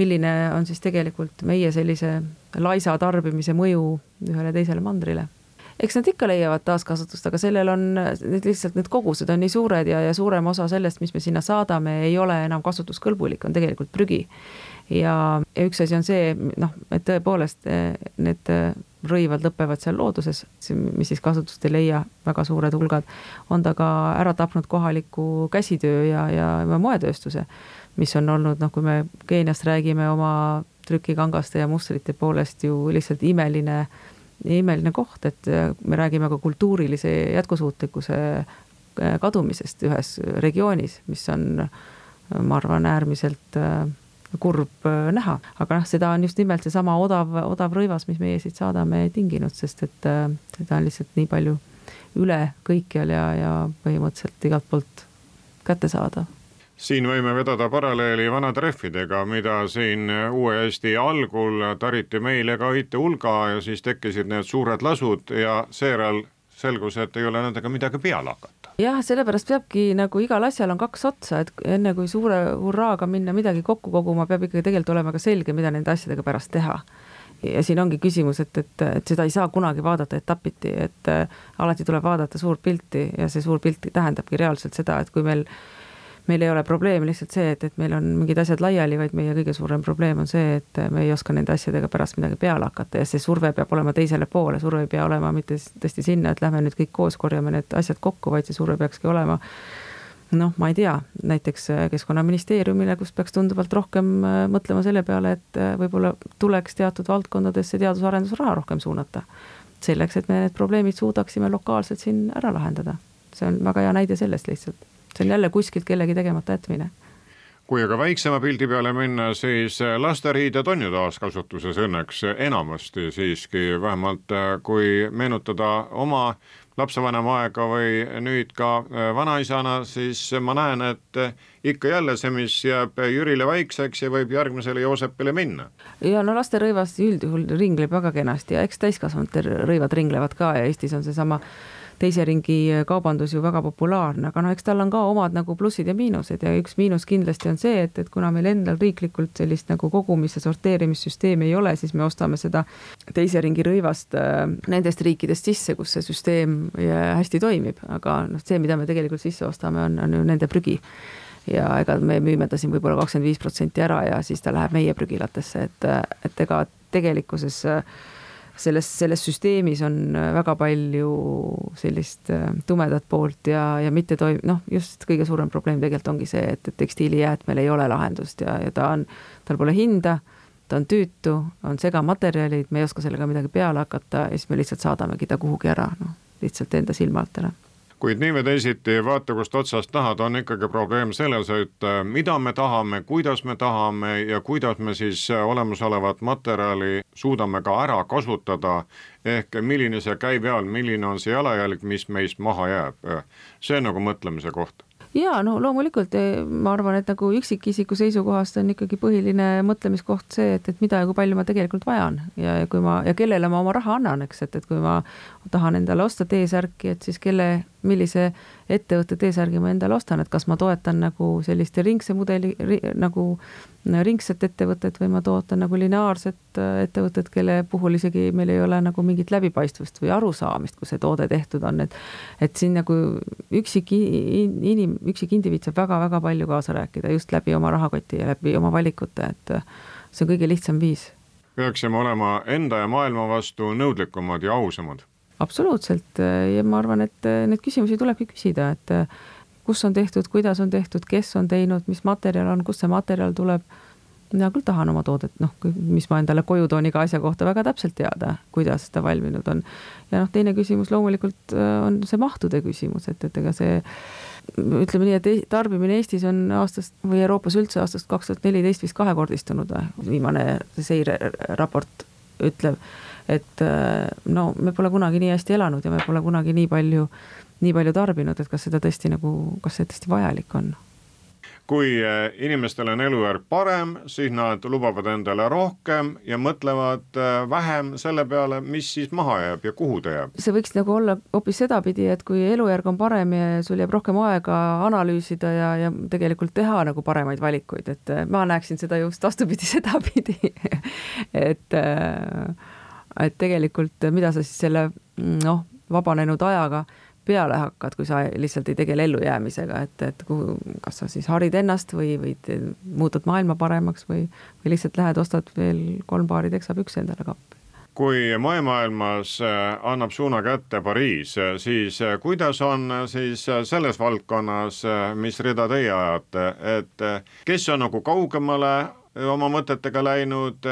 milline 0.00 0.32
on 0.56 0.66
siis 0.66 0.80
tegelikult 0.80 1.44
meie 1.46 1.70
sellise 1.72 2.16
laisa 2.58 2.96
tarbimise 2.98 3.54
mõju 3.54 3.84
ühele 4.26 4.52
teisele 4.56 4.80
mandrile 4.80 5.28
eks 5.82 5.96
nad 5.96 6.08
ikka 6.08 6.28
leiavad 6.28 6.64
taaskasutust, 6.64 7.26
aga 7.26 7.38
sellel 7.40 7.70
on, 7.72 7.86
need 7.96 8.44
lihtsalt 8.46 8.76
need 8.76 8.90
kogused 8.92 9.30
on 9.32 9.40
nii 9.40 9.52
suured 9.52 9.88
ja, 9.88 10.02
ja 10.04 10.12
suurem 10.16 10.50
osa 10.50 10.68
sellest, 10.68 11.00
mis 11.00 11.14
me 11.14 11.22
sinna 11.24 11.40
saadame, 11.44 12.00
ei 12.08 12.18
ole 12.18 12.36
enam 12.44 12.62
kasutuskõlbulik, 12.64 13.44
on 13.48 13.56
tegelikult 13.56 13.90
prügi. 13.92 14.20
ja, 14.90 15.14
ja 15.56 15.66
üks 15.66 15.80
asi 15.80 15.96
on 15.96 16.04
see, 16.04 16.34
noh, 16.60 16.74
et 16.92 17.04
tõepoolest 17.08 17.68
eh, 17.70 17.96
need 18.20 18.52
eh, 18.52 18.76
rõivad 19.08 19.44
lõpevad 19.46 19.80
seal 19.80 19.96
looduses, 19.96 20.44
mis 20.76 21.08
siis 21.08 21.22
kasutust 21.24 21.64
ei 21.64 21.72
leia, 21.72 22.04
väga 22.28 22.44
suured 22.44 22.76
hulgad, 22.76 23.08
on 23.48 23.64
ta 23.64 23.72
ka 23.74 23.88
ära 24.20 24.34
tapnud 24.36 24.68
kohaliku 24.68 25.48
käsitöö 25.52 26.04
ja, 26.10 26.28
ja 26.28 26.78
moetööstuse, 26.78 27.46
mis 27.96 28.16
on 28.20 28.28
olnud, 28.36 28.60
noh, 28.60 28.72
kui 28.72 28.84
me 28.84 29.04
Keeniast 29.26 29.64
räägime 29.64 30.10
oma 30.12 30.32
trükikangaste 30.86 31.62
ja 31.62 31.68
mustrite 31.70 32.12
poolest 32.12 32.64
ju 32.64 32.88
lihtsalt 32.92 33.22
imeline 33.22 33.80
äh, 33.80 34.08
imeline 34.44 34.92
koht, 34.92 35.24
et 35.24 35.48
äh, 35.48 35.70
me 35.84 35.96
räägime 35.96 36.28
ka 36.28 36.38
kultuurilise 36.38 37.10
jätkusuutlikkuse 37.34 38.18
äh, 38.38 39.18
kadumisest 39.20 39.82
ühes 39.82 40.18
regioonis, 40.44 41.00
mis 41.06 41.28
on, 41.28 41.66
ma 42.38 42.56
arvan, 42.56 42.86
äärmiselt 42.86 43.58
äh, 43.60 43.84
kurb 44.38 44.86
näha, 45.12 45.40
aga 45.58 45.80
noh, 45.80 45.86
seda 45.90 46.12
on 46.14 46.22
just 46.22 46.38
nimelt 46.38 46.62
seesama 46.62 46.94
odav, 47.02 47.34
odav 47.50 47.74
rõivas, 47.74 48.06
mis 48.06 48.20
meie 48.22 48.38
siit 48.38 48.60
saadame, 48.60 49.08
tinginud, 49.14 49.54
sest 49.54 49.82
et 49.88 50.10
seda 50.54 50.78
on 50.78 50.86
lihtsalt 50.86 51.18
nii 51.18 51.26
palju 51.30 51.56
üle 52.22 52.38
kõikjal 52.66 53.10
ja, 53.10 53.24
ja 53.34 53.54
põhimõtteliselt 53.82 54.46
igalt 54.46 54.70
poolt 54.70 55.08
kättesaadav 55.66 56.39
siin 56.80 57.06
võime 57.08 57.34
vedada 57.36 57.68
paralleeli 57.68 58.30
vanade 58.32 58.62
rehvidega, 58.64 59.24
mida 59.28 59.60
siin 59.68 60.08
uue 60.32 60.62
Eesti 60.64 60.94
algul 60.96 61.64
tariti 61.78 62.20
meile 62.24 62.56
ka 62.58 62.72
õite 62.72 63.00
hulga 63.00 63.34
ja 63.54 63.60
siis 63.64 63.82
tekkisid 63.84 64.30
need 64.30 64.48
suured 64.48 64.82
lasud 64.82 65.32
ja 65.36 65.64
seejärel 65.70 66.22
selgus, 66.60 66.96
et 67.00 67.16
ei 67.16 67.26
ole 67.28 67.42
nendega 67.42 67.68
midagi 67.72 67.98
peale 67.98 68.34
hakata. 68.34 68.72
jah, 68.80 69.00
sellepärast 69.04 69.48
peabki 69.48 69.90
nagu 69.96 70.20
igal 70.24 70.44
asjal 70.48 70.72
on 70.72 70.80
kaks 70.80 71.04
otsa, 71.08 71.40
et 71.44 71.52
enne 71.64 71.94
kui 71.96 72.08
suure 72.08 72.40
hurraaga 72.60 73.08
minna 73.08 73.32
midagi 73.36 73.62
kokku 73.64 73.92
koguma, 73.92 74.26
peab 74.28 74.48
ikkagi 74.48 74.64
tegelikult 74.64 74.94
olema 74.96 75.12
ka 75.12 75.20
selge, 75.20 75.56
mida 75.56 75.72
nende 75.72 75.92
asjadega 75.92 76.24
pärast 76.24 76.52
teha 76.56 76.78
ja 77.42 77.64
siin 77.64 77.80
ongi 77.80 77.96
küsimus, 78.00 78.40
et, 78.44 78.56
et, 78.60 78.86
et 78.86 79.12
seda 79.12 79.24
ei 79.24 79.32
saa 79.32 79.48
kunagi 79.52 79.84
vaadata 79.84 80.16
etapiti, 80.20 80.72
et 80.86 81.12
äh, 81.12 81.44
alati 81.58 81.84
tuleb 81.88 82.04
vaadata 82.04 82.40
suurt 82.40 82.62
pilti 82.62 83.08
ja 83.18 83.28
see 83.28 83.44
suur 83.44 83.60
pilt 83.60 83.88
tähendabki 83.92 84.40
reaalselt 84.40 84.76
seda, 84.76 84.98
et 85.00 85.12
kui 85.12 85.24
meil 85.24 85.46
äh, 85.46 85.79
meil 86.30 86.44
ei 86.46 86.50
ole 86.52 86.62
probleem 86.66 87.04
lihtsalt 87.08 87.34
see, 87.34 87.50
et, 87.56 87.66
et 87.66 87.76
meil 87.80 87.94
on 87.96 88.06
mingid 88.22 88.38
asjad 88.38 88.62
laiali, 88.62 88.98
vaid 89.00 89.14
meie 89.18 89.34
kõige 89.40 89.54
suurem 89.56 89.82
probleem 89.84 90.22
on 90.22 90.30
see, 90.30 90.60
et 90.60 90.80
me 90.94 91.04
ei 91.04 91.12
oska 91.14 91.34
nende 91.36 91.54
asjadega 91.56 91.90
pärast 91.90 92.18
midagi 92.20 92.38
peale 92.40 92.68
hakata 92.70 93.02
ja 93.02 93.08
see 93.08 93.22
surve 93.22 93.52
peab 93.56 93.72
olema 93.74 93.94
teisele 93.96 94.28
poole, 94.30 94.60
surve 94.62 94.86
ei 94.86 94.90
pea 94.90 95.04
olema 95.06 95.32
mitte 95.34 95.58
tõesti 95.58 96.06
sinna, 96.06 96.34
et 96.34 96.42
lähme 96.44 96.62
nüüd 96.64 96.78
kõik 96.78 96.92
koos 97.00 97.18
korjame 97.20 97.54
need 97.54 97.78
asjad 97.78 97.98
kokku, 98.00 98.34
vaid 98.34 98.48
see 98.48 98.56
surve 98.56 98.78
peakski 98.80 99.10
olema 99.10 99.40
noh, 100.38 100.52
ma 100.56 100.68
ei 100.70 100.74
tea, 100.74 100.94
näiteks 101.26 101.68
Keskkonnaministeeriumile, 101.90 102.94
kus 102.96 103.12
peaks 103.12 103.34
tunduvalt 103.34 103.72
rohkem 103.74 104.12
äh, 104.24 104.36
mõtlema 104.52 104.84
selle 104.86 105.02
peale, 105.06 105.34
et 105.38 105.58
äh, 105.58 105.72
võib-olla 105.80 106.14
tuleks 106.42 106.78
teatud 106.78 107.08
valdkondadesse 107.10 107.80
teadus-arendusraha 107.82 108.54
rohkem 108.60 108.80
suunata. 108.80 109.22
selleks, 109.80 110.16
et 110.16 110.28
me 110.28 110.42
need 110.42 110.52
probleemid 110.52 110.94
suudaksime 110.94 111.48
lokaalselt 111.48 111.98
siin 111.98 112.30
ära 112.36 112.52
lahendada. 112.52 112.94
see 113.34 113.48
on 113.48 113.58
väga 113.64 113.80
hea 113.80 113.92
näide 113.92 114.16
sellest 114.16 114.48
lihtsalt 114.48 114.99
see 115.16 115.26
on 115.26 115.36
jälle 115.36 115.50
kuskilt 115.50 115.84
kellegi 115.84 116.14
tegemata 116.14 116.58
jätmine 116.58 116.90
kui 117.70 117.84
aga 117.86 117.94
väiksema 117.98 118.40
pildi 118.42 118.66
peale 118.66 118.90
minna, 118.92 119.28
siis 119.38 119.76
lasteriided 120.02 120.66
on 120.66 120.80
ju 120.82 120.88
taaskasutuses 120.90 121.78
õnneks 121.78 122.24
enamasti 122.34 123.12
siiski, 123.14 123.76
vähemalt 123.78 124.34
äh, 124.34 124.56
kui 124.66 125.06
meenutada 125.14 125.68
oma 125.94 126.34
lapsevanema 126.80 127.36
aega 127.44 127.68
või 127.70 128.02
nüüd 128.26 128.50
ka 128.58 128.72
äh, 128.82 129.12
vanaisana, 129.14 129.76
siis 129.86 130.24
ma 130.42 130.56
näen, 130.58 130.82
et 130.82 131.22
ikka 131.62 131.94
jälle 131.94 132.16
see, 132.18 132.34
mis 132.34 132.58
jääb 132.66 132.98
Jürile 133.06 133.46
väikseks 133.46 134.02
ja 134.02 134.10
võib 134.10 134.34
järgmisele 134.34 134.82
Joosepile 134.82 135.32
minna. 135.36 135.70
ja 136.02 136.26
no 136.26 136.34
lasterõivas 136.34 136.98
üldjuhul 136.98 137.46
ringleb 137.54 137.94
väga 137.94 138.10
kenasti 138.18 138.58
ja 138.58 138.66
eks 138.66 138.82
täiskasvanute 138.82 139.46
rõivad 139.46 139.94
ringlevad 139.94 140.34
ka 140.34 140.56
ja 140.58 140.66
Eestis 140.66 140.96
on 140.98 141.06
seesama 141.06 141.38
teise 142.00 142.24
ringi 142.24 142.58
kaubandus 142.88 143.34
ju 143.34 143.42
väga 143.44 143.62
populaarne, 143.62 144.30
aga 144.30 144.42
no 144.44 144.52
eks 144.54 144.64
tal 144.66 144.80
on 144.80 144.90
ka 144.92 145.02
omad 145.10 145.34
nagu 145.36 145.56
plussid 145.58 145.88
ja 145.90 145.94
miinused 145.96 146.42
ja 146.44 146.52
üks 146.56 146.76
miinus 146.80 147.04
kindlasti 147.08 147.50
on 147.50 147.58
see, 147.60 147.84
et, 147.84 147.98
et 148.00 148.08
kuna 148.12 148.30
meil 148.34 148.48
endal 148.50 148.78
riiklikult 148.80 149.36
sellist 149.42 149.68
nagu 149.72 149.90
kogumis- 149.92 150.38
ja 150.38 150.44
sorteerimissüsteemi 150.46 151.50
ei 151.50 151.54
ole, 151.58 151.74
siis 151.76 151.92
me 151.94 152.04
ostame 152.06 152.40
seda 152.40 152.64
teise 153.14 153.42
ringi 153.44 153.64
rõivast 153.66 154.16
äh, 154.18 154.46
nendest 154.72 155.04
riikidest 155.04 155.50
sisse, 155.50 155.76
kus 155.78 155.96
see 155.96 156.06
süsteem 156.06 156.60
äh, 156.78 157.10
hästi 157.18 157.40
toimib, 157.42 157.82
aga 157.88 158.22
noh, 158.30 158.44
see, 158.44 158.60
mida 158.62 158.78
me 158.80 158.88
tegelikult 158.88 159.20
sisse 159.22 159.44
ostame, 159.48 159.84
on, 159.84 159.98
on 160.00 160.16
ju 160.16 160.22
nende 160.24 160.48
prügi. 160.50 160.78
Ja 161.50 161.66
ega 161.80 161.96
me 162.04 162.18
müüme 162.22 162.46
ta 162.48 162.58
siin 162.60 162.70
võib-olla 162.70 163.00
kakskümmend 163.00 163.26
viis 163.26 163.40
protsenti 163.40 163.82
ära 163.82 164.02
ja 164.06 164.18
siis 164.22 164.42
ta 164.44 164.52
läheb 164.54 164.74
meie 164.76 164.92
prügilatesse, 164.94 165.62
et, 165.66 165.86
et 166.24 166.42
ega 166.44 166.62
tegelikkuses 166.94 167.62
äh, 167.68 168.00
selles, 168.60 168.88
selles 168.98 169.22
süsteemis 169.24 169.82
on 169.86 170.16
äh, 170.16 170.30
väga 170.36 170.54
palju 170.60 171.12
sellist 171.78 172.30
äh, 172.34 172.48
tumedat 172.66 173.06
poolt 173.08 173.50
ja, 173.50 173.64
ja 173.80 173.92
mitte 173.94 174.18
toim-, 174.20 174.42
noh, 174.46 174.60
just 174.70 175.06
kõige 175.08 175.26
suurem 175.28 175.50
probleem 175.52 175.80
tegelikult 175.80 176.14
ongi 176.14 176.28
see, 176.30 176.44
et, 176.54 176.68
et 176.68 176.76
tekstiilijäätmel 176.80 177.62
ei 177.62 177.70
ole 177.70 177.88
lahendust 177.90 178.44
ja, 178.46 178.58
ja 178.64 178.74
ta 178.74 178.92
on, 178.96 179.06
tal 179.48 179.60
pole 179.60 179.74
hinda, 179.76 180.18
ta 180.68 180.80
on 180.80 180.86
tüütu, 180.90 181.38
on 181.66 181.80
segamaterjalid, 181.80 182.70
me 182.70 182.82
ei 182.82 182.88
oska 182.88 183.04
sellega 183.04 183.28
midagi 183.30 183.52
peale 183.52 183.84
hakata 183.84 184.28
ja 184.28 184.38
siis 184.38 184.50
me 184.52 184.60
lihtsalt 184.60 184.84
saadamegi 184.86 185.30
ta 185.30 185.40
kuhugi 185.40 185.72
ära, 185.72 185.88
noh, 186.00 186.14
lihtsalt 186.44 186.78
enda 186.78 186.96
silma 186.96 187.24
alt 187.24 187.42
ära 187.42 187.52
kuid 188.00 188.20
nii 188.20 188.32
või 188.38 188.44
teisiti, 188.44 188.96
vaata 189.04 189.34
kust 189.36 189.54
otsast 189.54 189.92
tahad, 189.92 190.20
on 190.24 190.40
ikkagi 190.40 190.68
probleem 190.72 191.12
selles, 191.16 191.50
et 191.52 191.86
äh, 191.86 192.00
mida 192.04 192.38
me 192.38 192.52
tahame, 192.56 193.02
kuidas 193.06 193.44
me 193.44 193.56
tahame 193.60 194.12
ja 194.20 194.40
kuidas 194.40 194.78
me 194.78 194.94
siis 194.94 195.26
äh, 195.30 195.46
olemasolevat 195.46 196.20
materjali 196.20 197.00
suudame 197.14 197.62
ka 197.62 197.76
ära 197.84 198.02
kasutada, 198.04 198.84
ehk 199.24 199.60
milline 199.60 200.00
see 200.00 200.16
käib 200.16 200.48
seal, 200.48 200.64
milline 200.64 201.06
on 201.06 201.20
see 201.20 201.34
jalajälg, 201.34 201.82
mis 201.82 202.08
meist 202.08 202.38
maha 202.38 202.68
jääb. 202.68 203.10
see 203.60 203.76
on 203.76 203.90
nagu 203.90 204.00
mõtlemise 204.00 204.50
koht 204.50 204.89
ja 205.14 205.40
no 205.42 205.56
loomulikult 205.62 206.14
eh, 206.18 206.42
ma 206.44 206.74
arvan, 206.76 207.00
et 207.00 207.08
nagu 207.10 207.30
üksikisiku 207.34 207.96
seisukohast 207.98 208.60
on 208.60 208.70
ikkagi 208.74 208.98
põhiline 209.00 209.48
mõtlemiskoht 209.66 210.36
see, 210.36 210.54
et, 210.58 210.68
et 210.70 210.84
mida 210.84 211.02
ja 211.02 211.08
kui 211.08 211.16
palju 211.18 211.38
ma 211.38 211.44
tegelikult 211.48 211.86
vajan. 211.88 212.20
Ja, 212.40 212.60
ja 212.62 212.70
kui 212.70 212.82
ma 212.84 213.00
ja 213.06 213.14
kellele 213.18 213.50
ma 213.50 213.62
oma 213.64 213.74
raha 213.76 213.98
annan, 213.98 214.22
eks, 214.26 214.44
et, 214.46 214.60
et 214.60 214.68
kui 214.70 214.78
ma 214.82 215.00
tahan 215.50 215.80
endale 215.80 216.06
osta 216.06 216.28
T-särki, 216.30 216.94
et 216.94 217.08
siis 217.08 217.18
kelle, 217.22 217.50
millise 217.82 218.30
ettevõtte 218.70 219.16
T-särgi 219.18 219.60
ma 219.62 219.72
endale 219.72 219.96
ostan, 219.96 220.20
et 220.22 220.30
kas 220.30 220.46
ma 220.50 220.56
toetan 220.60 221.00
nagu 221.02 221.30
sellist 221.46 221.76
ringse 221.84 222.14
mudeli 222.16 222.52
ri, 222.58 222.78
nagu 222.94 223.24
ringset 223.84 224.44
ettevõtet 224.44 224.98
või 225.00 225.08
ma 225.14 225.22
toetan 225.24 225.62
nagu 225.64 225.78
lineaarset 225.80 226.60
äh, 226.60 226.82
ettevõtet, 226.86 227.30
kelle 227.32 227.60
puhul 227.70 227.96
isegi 227.98 228.28
meil 228.36 228.52
ei 228.52 228.60
ole 228.62 228.80
nagu 228.84 229.04
mingit 229.06 229.32
läbipaistvust 229.32 230.02
või 230.02 230.12
arusaamist, 230.16 230.76
kus 230.78 230.92
see 230.94 231.02
toode 231.02 231.28
tehtud 231.30 231.64
on, 231.66 231.84
et 231.86 231.96
et 232.40 232.56
siin 232.56 232.76
nagu 232.78 232.96
üksik 233.50 233.92
inim-, 233.96 234.98
üksik 235.12 235.32
indiviid 235.36 235.66
saab 235.66 235.80
väga-väga 235.82 236.20
palju 236.24 236.50
kaasa 236.50 236.76
rääkida 236.76 237.12
just 237.14 237.32
läbi 237.32 237.54
oma 237.54 237.72
rahakoti 237.74 238.20
ja 238.20 238.32
läbi 238.34 238.56
oma 238.56 238.72
valikute, 238.72 239.32
et 239.34 239.56
see 240.10 240.26
on 240.26 240.34
kõige 240.34 240.48
lihtsam 240.48 240.80
viis. 240.80 241.10
peaksime 241.56 241.96
olema 241.96 242.42
enda 242.46 242.84
ja 242.84 242.88
maailma 242.88 243.28
vastu 243.28 243.74
nõudlikumad 243.74 244.42
ja 244.42 244.54
ausamad. 244.54 245.09
Absoluutselt 245.40 246.20
ja 246.20 246.64
ma 246.64 246.78
arvan, 246.78 247.04
et 247.06 247.28
neid 247.48 247.62
küsimusi 247.64 247.96
tulebki 248.00 248.26
küsida, 248.30 248.70
et 248.76 248.92
kus 249.70 249.84
on 249.84 249.92
tehtud, 249.92 250.28
kuidas 250.28 250.60
on 250.60 250.70
tehtud, 250.70 251.04
kes 251.08 251.36
on 251.36 251.48
teinud, 251.48 251.86
mis 251.86 252.02
materjal 252.04 252.48
on, 252.50 252.64
kust 252.66 252.82
see 252.82 252.90
materjal 252.90 253.36
tuleb. 253.36 253.62
mina 254.30 254.46
küll 254.54 254.62
tahan 254.62 254.86
oma 254.92 255.00
toodet, 255.02 255.32
noh, 255.42 255.50
mis 255.74 256.04
ma 256.06 256.20
endale 256.22 256.44
koju 256.46 256.68
toon 256.70 256.86
iga 256.86 257.00
asja 257.02 257.18
kohta 257.18 257.48
väga 257.48 257.64
täpselt 257.66 257.96
teada, 257.98 258.36
kuidas 258.54 258.84
ta 258.94 259.02
valminud 259.02 259.48
on. 259.50 259.62
ja 260.10 260.20
noh, 260.22 260.28
teine 260.30 260.54
küsimus 260.54 260.92
loomulikult 260.94 261.54
äh, 261.54 261.70
on 261.86 262.00
see 262.06 262.18
mahtude 262.18 262.60
küsimus, 262.62 263.08
et, 263.10 263.24
et 263.26 263.40
ega 263.42 263.52
see 263.56 263.80
ütleme 264.58 265.08
nii, 265.08 265.16
et 265.18 265.48
tarbimine 265.50 265.98
Eestis 265.98 266.24
on 266.30 266.44
aastast 266.60 266.94
või 267.02 267.24
Euroopas 267.24 267.58
üldse 267.58 267.82
aastast 267.82 268.06
kaks 268.10 268.30
tuhat 268.30 268.46
neliteist 268.46 268.86
vist 268.86 268.98
kahekordistunud 268.98 269.74
viimane 270.06 270.46
seireraport 270.78 272.06
ütleb, 272.46 272.78
et 273.30 273.62
äh, 273.62 274.08
no 274.26 274.50
me 274.58 274.74
pole 274.76 274.90
kunagi 274.90 275.22
nii 275.22 275.34
hästi 275.36 275.54
elanud 275.58 275.84
ja 275.84 275.94
me 275.94 276.02
pole 276.06 276.22
kunagi 276.24 276.56
nii 276.56 276.66
palju 276.70 277.06
äh, 277.06 277.40
nii 277.60 277.74
palju 277.76 277.96
tarbinud, 277.96 278.40
et 278.40 278.48
kas 278.48 278.68
seda 278.68 278.80
tõesti 278.82 279.12
nagu, 279.12 279.32
kas 279.64 279.80
see 279.80 279.90
tõesti 279.90 280.12
vajalik 280.12 280.56
on? 280.60 280.72
kui 281.70 282.00
eh, 282.02 282.32
inimestel 282.42 282.88
on 282.90 282.98
elujärg 282.98 283.44
parem, 283.48 283.92
siis 284.10 284.32
nad 284.34 284.64
lubavad 284.66 285.06
endale 285.06 285.44
rohkem 285.52 286.16
ja 286.26 286.34
mõtlevad 286.34 287.14
eh, 287.14 287.44
vähem 287.46 287.92
selle 288.00 288.24
peale, 288.26 288.58
mis 288.60 288.88
siis 288.96 289.12
maha 289.14 289.36
jääb 289.38 289.68
ja 289.68 289.72
kuhu 289.78 290.00
ta 290.02 290.16
jääb. 290.16 290.34
see 290.34 290.56
võiks 290.56 290.74
nagu 290.74 290.96
olla 290.96 291.14
hoopis 291.30 291.62
sedapidi, 291.62 292.08
et 292.10 292.24
kui 292.26 292.42
elujärg 292.48 292.90
on 292.90 292.98
parem 292.98 293.36
ja 293.38 293.62
sul 293.62 293.78
jääb 293.78 293.94
rohkem 293.94 294.18
aega 294.18 294.58
analüüsida 294.88 295.54
ja, 295.54 295.70
ja 295.84 295.92
tegelikult 296.10 296.56
teha 296.58 296.82
nagu 296.90 297.06
paremaid 297.06 297.38
valikuid, 297.40 297.94
et 297.94 298.14
ma 298.26 298.42
näeksin 298.50 298.82
seda 298.82 298.98
just 299.04 299.22
vastupidi 299.22 299.70
sedapidi 299.76 300.40
et, 301.30 301.78
et 303.26 303.36
tegelikult 303.38 304.10
mida 304.10 304.32
sa 304.32 304.42
siis 304.42 304.66
selle 304.66 304.88
noh, 305.16 305.64
vabanenud 305.90 306.42
ajaga 306.42 306.84
peale 307.24 307.56
hakkad, 307.56 307.94
kui 307.96 308.08
sa 308.08 308.22
lihtsalt 308.36 308.68
ei 308.72 308.78
tegele 308.78 309.04
ellujäämisega, 309.04 309.84
et, 309.86 310.02
et 310.02 310.22
kuhu, 310.26 310.56
kas 310.82 311.02
sa 311.02 311.08
siis 311.10 311.28
harid 311.30 311.54
ennast 311.54 311.92
või, 311.94 312.14
või 312.20 312.34
muudad 312.84 313.26
maailma 313.28 313.56
paremaks 313.60 314.08
või, 314.08 314.24
või 314.62 314.74
lihtsalt 314.74 314.98
lähed, 314.98 315.20
ostad 315.20 315.52
veel 315.56 315.82
kolm 316.10 316.26
paari 316.30 316.50
teksapükse 316.50 317.04
endale 317.04 317.26
kappi? 317.26 317.58
Kui 318.00 318.30
moemaailmas 318.38 319.34
äh, 319.44 319.76
annab 319.84 320.14
suuna 320.14 320.40
kätte 320.46 320.80
Pariis, 320.80 321.34
äh, 321.38 321.52
siis 321.60 321.98
kuidas 322.22 322.62
on 322.64 322.88
siis 323.10 323.44
selles 323.68 323.98
valdkonnas, 324.00 324.80
mis 325.14 325.40
rida 325.44 325.68
teie 325.68 325.92
ajate, 325.92 326.46
et 326.78 327.06
kes 327.44 327.68
on 327.68 327.84
nagu 327.84 328.00
kaugemale 328.06 328.74
oma 329.28 329.50
mõtetega 329.52 330.04
läinud, 330.06 330.66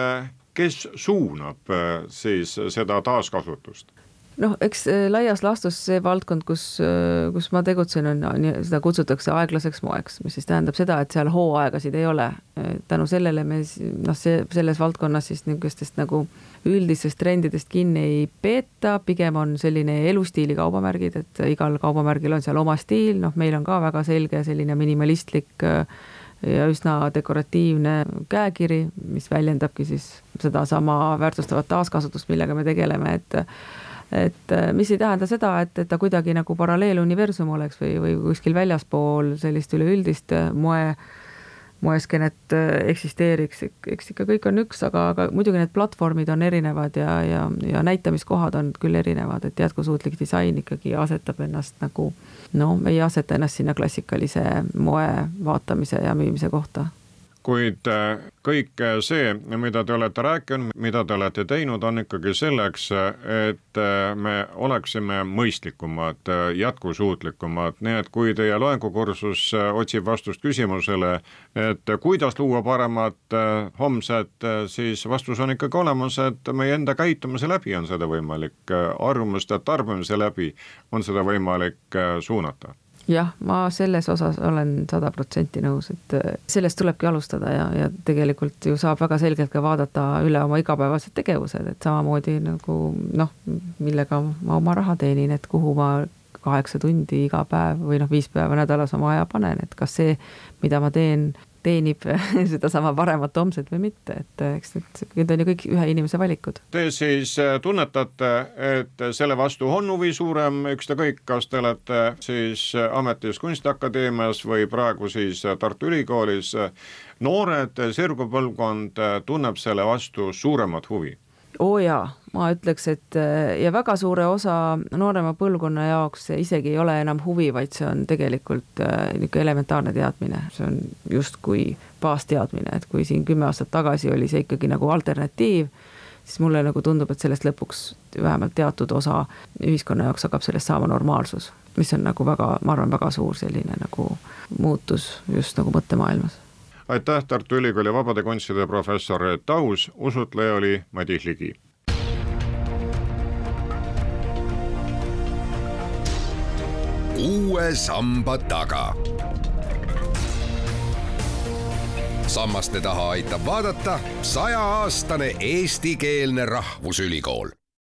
kes 0.59 0.89
suunab 0.99 1.73
siis 2.11 2.59
seda 2.75 2.99
taaskasutust? 3.07 3.95
noh, 4.43 4.55
eks 4.63 4.85
äh, 4.91 5.07
laias 5.11 5.43
laastus 5.43 5.79
see 5.89 5.99
valdkond, 6.03 6.45
kus, 6.49 6.65
äh, 6.83 7.29
kus 7.35 7.51
ma 7.55 7.63
tegutsen, 7.67 8.07
on, 8.09 8.47
seda 8.67 8.81
kutsutakse 8.85 9.33
aeglaseks 9.35 9.83
moeks, 9.87 10.21
mis 10.25 10.39
siis 10.39 10.49
tähendab 10.49 10.79
seda, 10.79 11.01
et 11.03 11.15
seal 11.15 11.31
hooaegasid 11.35 11.97
ei 11.99 12.07
ole. 12.07 12.31
tänu 12.89 13.07
sellele 13.07 13.45
me 13.47 13.61
noh, 13.63 14.17
see 14.19 14.41
selles 14.51 14.81
valdkonnas 14.81 15.29
siis 15.31 15.45
niisugustest 15.47 15.99
nagu 15.99 16.25
üldistest 16.67 17.19
trendidest 17.21 17.69
kinni 17.71 18.01
ei 18.03 18.25
peeta, 18.43 18.97
pigem 18.99 19.37
on 19.39 19.55
selline 19.59 20.01
elustiili 20.11 20.57
kaubamärgid, 20.59 21.21
et 21.23 21.43
igal 21.47 21.79
kaubamärgil 21.79 22.35
on 22.35 22.43
seal 22.43 22.59
oma 22.59 22.75
stiil, 22.77 23.21
noh, 23.23 23.37
meil 23.39 23.55
on 23.59 23.67
ka 23.67 23.79
väga 23.89 24.03
selge 24.07 24.43
selline 24.47 24.75
minimalistlik 24.79 25.67
äh, 25.67 25.87
ja 26.47 26.69
üsna 26.71 27.01
dekoratiivne 27.15 28.05
käekiri, 28.31 28.87
mis 29.11 29.31
väljendabki 29.31 29.85
siis 29.85 30.09
sedasama 30.41 31.17
väärtustavat 31.19 31.69
taaskasutust, 31.69 32.29
millega 32.29 32.55
me 32.55 32.65
tegeleme, 32.65 33.15
et 33.19 33.45
et 34.13 34.53
äh, 34.53 34.73
mis 34.73 34.91
ei 34.91 34.99
tähenda 34.99 35.27
seda, 35.29 35.51
et, 35.61 35.79
et 35.79 35.89
ta 35.89 35.99
kuidagi 36.01 36.33
nagu 36.33 36.55
paralleeluniversum 36.57 37.51
oleks 37.53 37.81
või, 37.81 37.99
või 38.01 38.15
kuskil 38.31 38.55
väljaspool 38.57 39.35
sellist 39.37 39.75
üleüldist 39.77 40.33
äh, 40.33 40.49
moe, 40.57 40.95
moeskeenet 40.95 41.18
äh, 42.53 42.91
eksisteeriks, 42.91 43.63
eks 43.87 44.11
ikka 44.13 44.27
kõik 44.29 44.49
on 44.51 44.63
üks, 44.65 44.83
aga, 44.87 45.09
aga 45.13 45.29
muidugi 45.35 45.61
need 45.61 45.73
platvormid 45.75 46.31
on 46.33 46.43
erinevad 46.43 46.99
ja, 46.99 47.21
ja, 47.23 47.45
ja 47.67 47.83
näitamiskohad 47.87 48.59
on 48.59 48.73
küll 48.81 48.99
erinevad, 48.99 49.47
et 49.47 49.61
jätkusuutlik 49.63 50.19
disain 50.21 50.59
ikkagi 50.59 50.97
asetab 50.99 51.41
ennast 51.47 51.79
nagu 51.85 52.11
no 52.59 52.71
ei 52.89 53.01
aseta 53.03 53.39
ennast 53.39 53.61
sinna 53.61 53.75
klassikalise 53.79 54.45
moe 54.75 55.09
vaatamise 55.45 56.03
ja 56.03 56.15
müümise 56.19 56.51
kohta 56.51 56.89
kuid 57.49 57.89
äh, 57.89 58.21
kõik 58.45 58.83
see, 59.05 59.33
mida 59.57 59.81
te 59.87 59.95
olete 59.97 60.23
rääkinud, 60.25 60.75
mida 60.77 61.01
te 61.09 61.17
olete 61.17 61.47
teinud, 61.49 61.85
on 61.85 62.03
ikkagi 62.03 62.35
selleks, 62.37 62.89
et 63.49 63.81
äh, 63.81 64.13
me 64.17 64.35
oleksime 64.69 65.23
mõistlikumad, 65.29 66.21
äh, 66.29 66.43
jätkusuutlikumad, 66.59 67.81
nii 67.85 67.97
et 68.03 68.11
kui 68.13 68.35
teie 68.37 68.59
loengukursus 68.61 69.47
otsib 69.57 70.05
vastust 70.09 70.45
küsimusele, 70.45 71.15
et 71.57 71.93
kuidas 72.03 72.37
luua 72.39 72.61
paremat 72.67 73.37
homset, 73.79 74.47
siis 74.69 75.05
vastus 75.09 75.41
on 75.41 75.55
ikkagi 75.55 75.81
olemas, 75.81 76.19
et 76.23 76.53
meie 76.53 76.77
enda 76.77 76.95
käitumise 76.99 77.49
läbi 77.49 77.77
on 77.79 77.89
seda 77.89 78.09
võimalik, 78.11 78.75
arvamuste 78.99 79.61
tarbimise 79.65 80.19
läbi 80.21 80.53
on 80.93 81.07
seda 81.07 81.25
võimalik 81.25 81.99
suunata 82.25 82.75
jah, 83.09 83.33
ma 83.45 83.71
selles 83.71 84.09
osas 84.09 84.39
olen 84.39 84.85
sada 84.91 85.11
protsenti 85.15 85.63
nõus, 85.65 85.91
et 85.95 86.15
äh, 86.19 86.37
sellest 86.47 86.79
tulebki 86.79 87.09
alustada 87.09 87.53
ja, 87.53 87.67
ja 87.77 87.89
tegelikult 88.05 88.69
ju 88.69 88.77
saab 88.81 89.01
väga 89.01 89.19
selgelt 89.23 89.53
ka 89.53 89.63
vaadata 89.65 90.07
üle 90.27 90.43
oma 90.45 90.61
igapäevased 90.61 91.17
tegevused, 91.17 91.67
et 91.73 91.83
samamoodi 91.85 92.39
nagu 92.45 92.79
noh, 92.93 93.33
millega 93.79 94.21
ma 94.21 94.61
oma 94.61 94.77
raha 94.79 94.97
teenin, 95.01 95.33
et 95.35 95.49
kuhu 95.49 95.75
ma 95.79 95.91
kaheksa 96.45 96.79
tundi 96.83 97.25
iga 97.27 97.43
päev 97.49 97.81
või 97.83 98.01
noh, 98.03 98.11
viis 98.11 98.29
päeva 98.33 98.57
nädalas 98.59 98.95
oma 98.97 99.15
aja 99.15 99.27
panen, 99.31 99.61
et 99.63 99.75
kas 99.79 99.97
see, 100.01 100.17
mida 100.63 100.81
ma 100.81 100.93
teen, 100.95 101.33
teenib 101.63 102.05
sedasama 102.53 102.93
paremat 102.97 103.37
homset 103.41 103.71
või 103.73 103.89
mitte, 103.89 104.21
et 104.23 104.45
eks 104.49 104.75
need, 104.77 105.03
need 105.19 105.35
on 105.35 105.43
ju 105.43 105.49
kõik 105.51 105.67
ühe 105.73 105.87
inimese 105.93 106.21
valikud. 106.21 106.61
Te 106.75 106.89
siis 106.95 107.35
äh, 107.43 107.57
tunnetate, 107.65 108.33
et 108.73 109.07
selle 109.17 109.37
vastu 109.39 109.71
on 109.73 109.91
huvi 109.95 110.13
suurem, 110.17 110.65
ükskõik, 110.75 111.23
kas 111.29 111.49
te 111.51 111.63
olete 111.63 112.03
siis 112.25 112.71
ametis 112.77 113.41
Kunstiakadeemias 113.43 114.43
või 114.47 114.67
praegu 114.71 115.11
siis 115.13 115.45
Tartu 115.61 115.91
Ülikoolis, 115.91 116.55
noored, 117.25 117.81
sirguv 117.95 118.31
põlvkond 118.33 119.01
tunneb 119.27 119.59
selle 119.61 119.87
vastu 119.87 120.33
suuremat 120.33 120.91
huvi 120.91 121.17
oo 121.59 121.79
jaa, 121.79 122.09
ma 122.33 122.51
ütleks, 122.53 122.89
et 122.93 123.17
äh, 123.17 123.59
ja 123.63 123.73
väga 123.73 123.97
suure 123.97 124.27
osa 124.27 124.79
noorema 124.97 125.35
põlvkonna 125.39 125.89
jaoks 125.89 126.31
isegi 126.37 126.73
ei 126.75 126.79
ole 126.79 127.01
enam 127.01 127.21
huvi, 127.25 127.51
vaid 127.55 127.75
see 127.77 127.87
on 127.89 128.05
tegelikult 128.07 128.83
äh, 128.85 129.13
niisugune 129.15 129.43
elementaarne 129.43 129.93
teadmine, 129.97 130.43
see 130.55 130.67
on 130.67 130.81
justkui 131.11 131.77
baasteadmine, 132.03 132.71
et 132.77 132.87
kui 132.91 133.05
siin 133.05 133.25
kümme 133.29 133.49
aastat 133.49 133.71
tagasi 133.75 134.13
oli 134.15 134.29
see 134.29 134.45
ikkagi 134.47 134.71
nagu 134.71 134.91
alternatiiv, 134.95 135.71
siis 136.25 136.41
mulle 136.45 136.63
nagu 136.63 136.83
tundub, 136.83 137.11
et 137.11 137.21
sellest 137.21 137.47
lõpuks 137.49 137.85
vähemalt 138.23 138.55
teatud 138.55 138.93
osa 138.93 139.25
ühiskonna 139.65 140.11
jaoks 140.11 140.29
hakkab 140.29 140.45
sellest 140.47 140.71
saama 140.71 140.91
normaalsus, 140.91 141.53
mis 141.77 141.95
on 141.97 142.05
nagu 142.07 142.27
väga, 142.27 142.59
ma 142.65 142.77
arvan, 142.77 142.93
väga 142.93 143.11
suur 143.15 143.39
selline 143.39 143.81
nagu 143.81 144.11
muutus 144.59 145.17
just 145.35 145.59
nagu 145.59 145.73
mõttemaailmas 145.75 146.39
aitäh, 146.89 147.25
Tartu 147.25 147.57
Ülikooli 147.57 147.93
vabade 147.93 148.23
kunstide 148.23 148.67
professor 148.67 149.21
Reet 149.21 149.51
Aus, 149.51 149.91
usutleja 149.95 150.55
oli 150.55 150.85
Madis 150.93 151.25
Ligi. 151.25 151.53
uue 157.19 157.75
samba 157.75 158.39
taga. 158.39 158.95
sammaste 162.27 162.81
taha 162.81 163.11
aitab 163.11 163.47
vaadata 163.47 164.01
sajaaastane 164.23 165.37
eestikeelne 165.41 166.47
rahvusülikool 166.47 167.58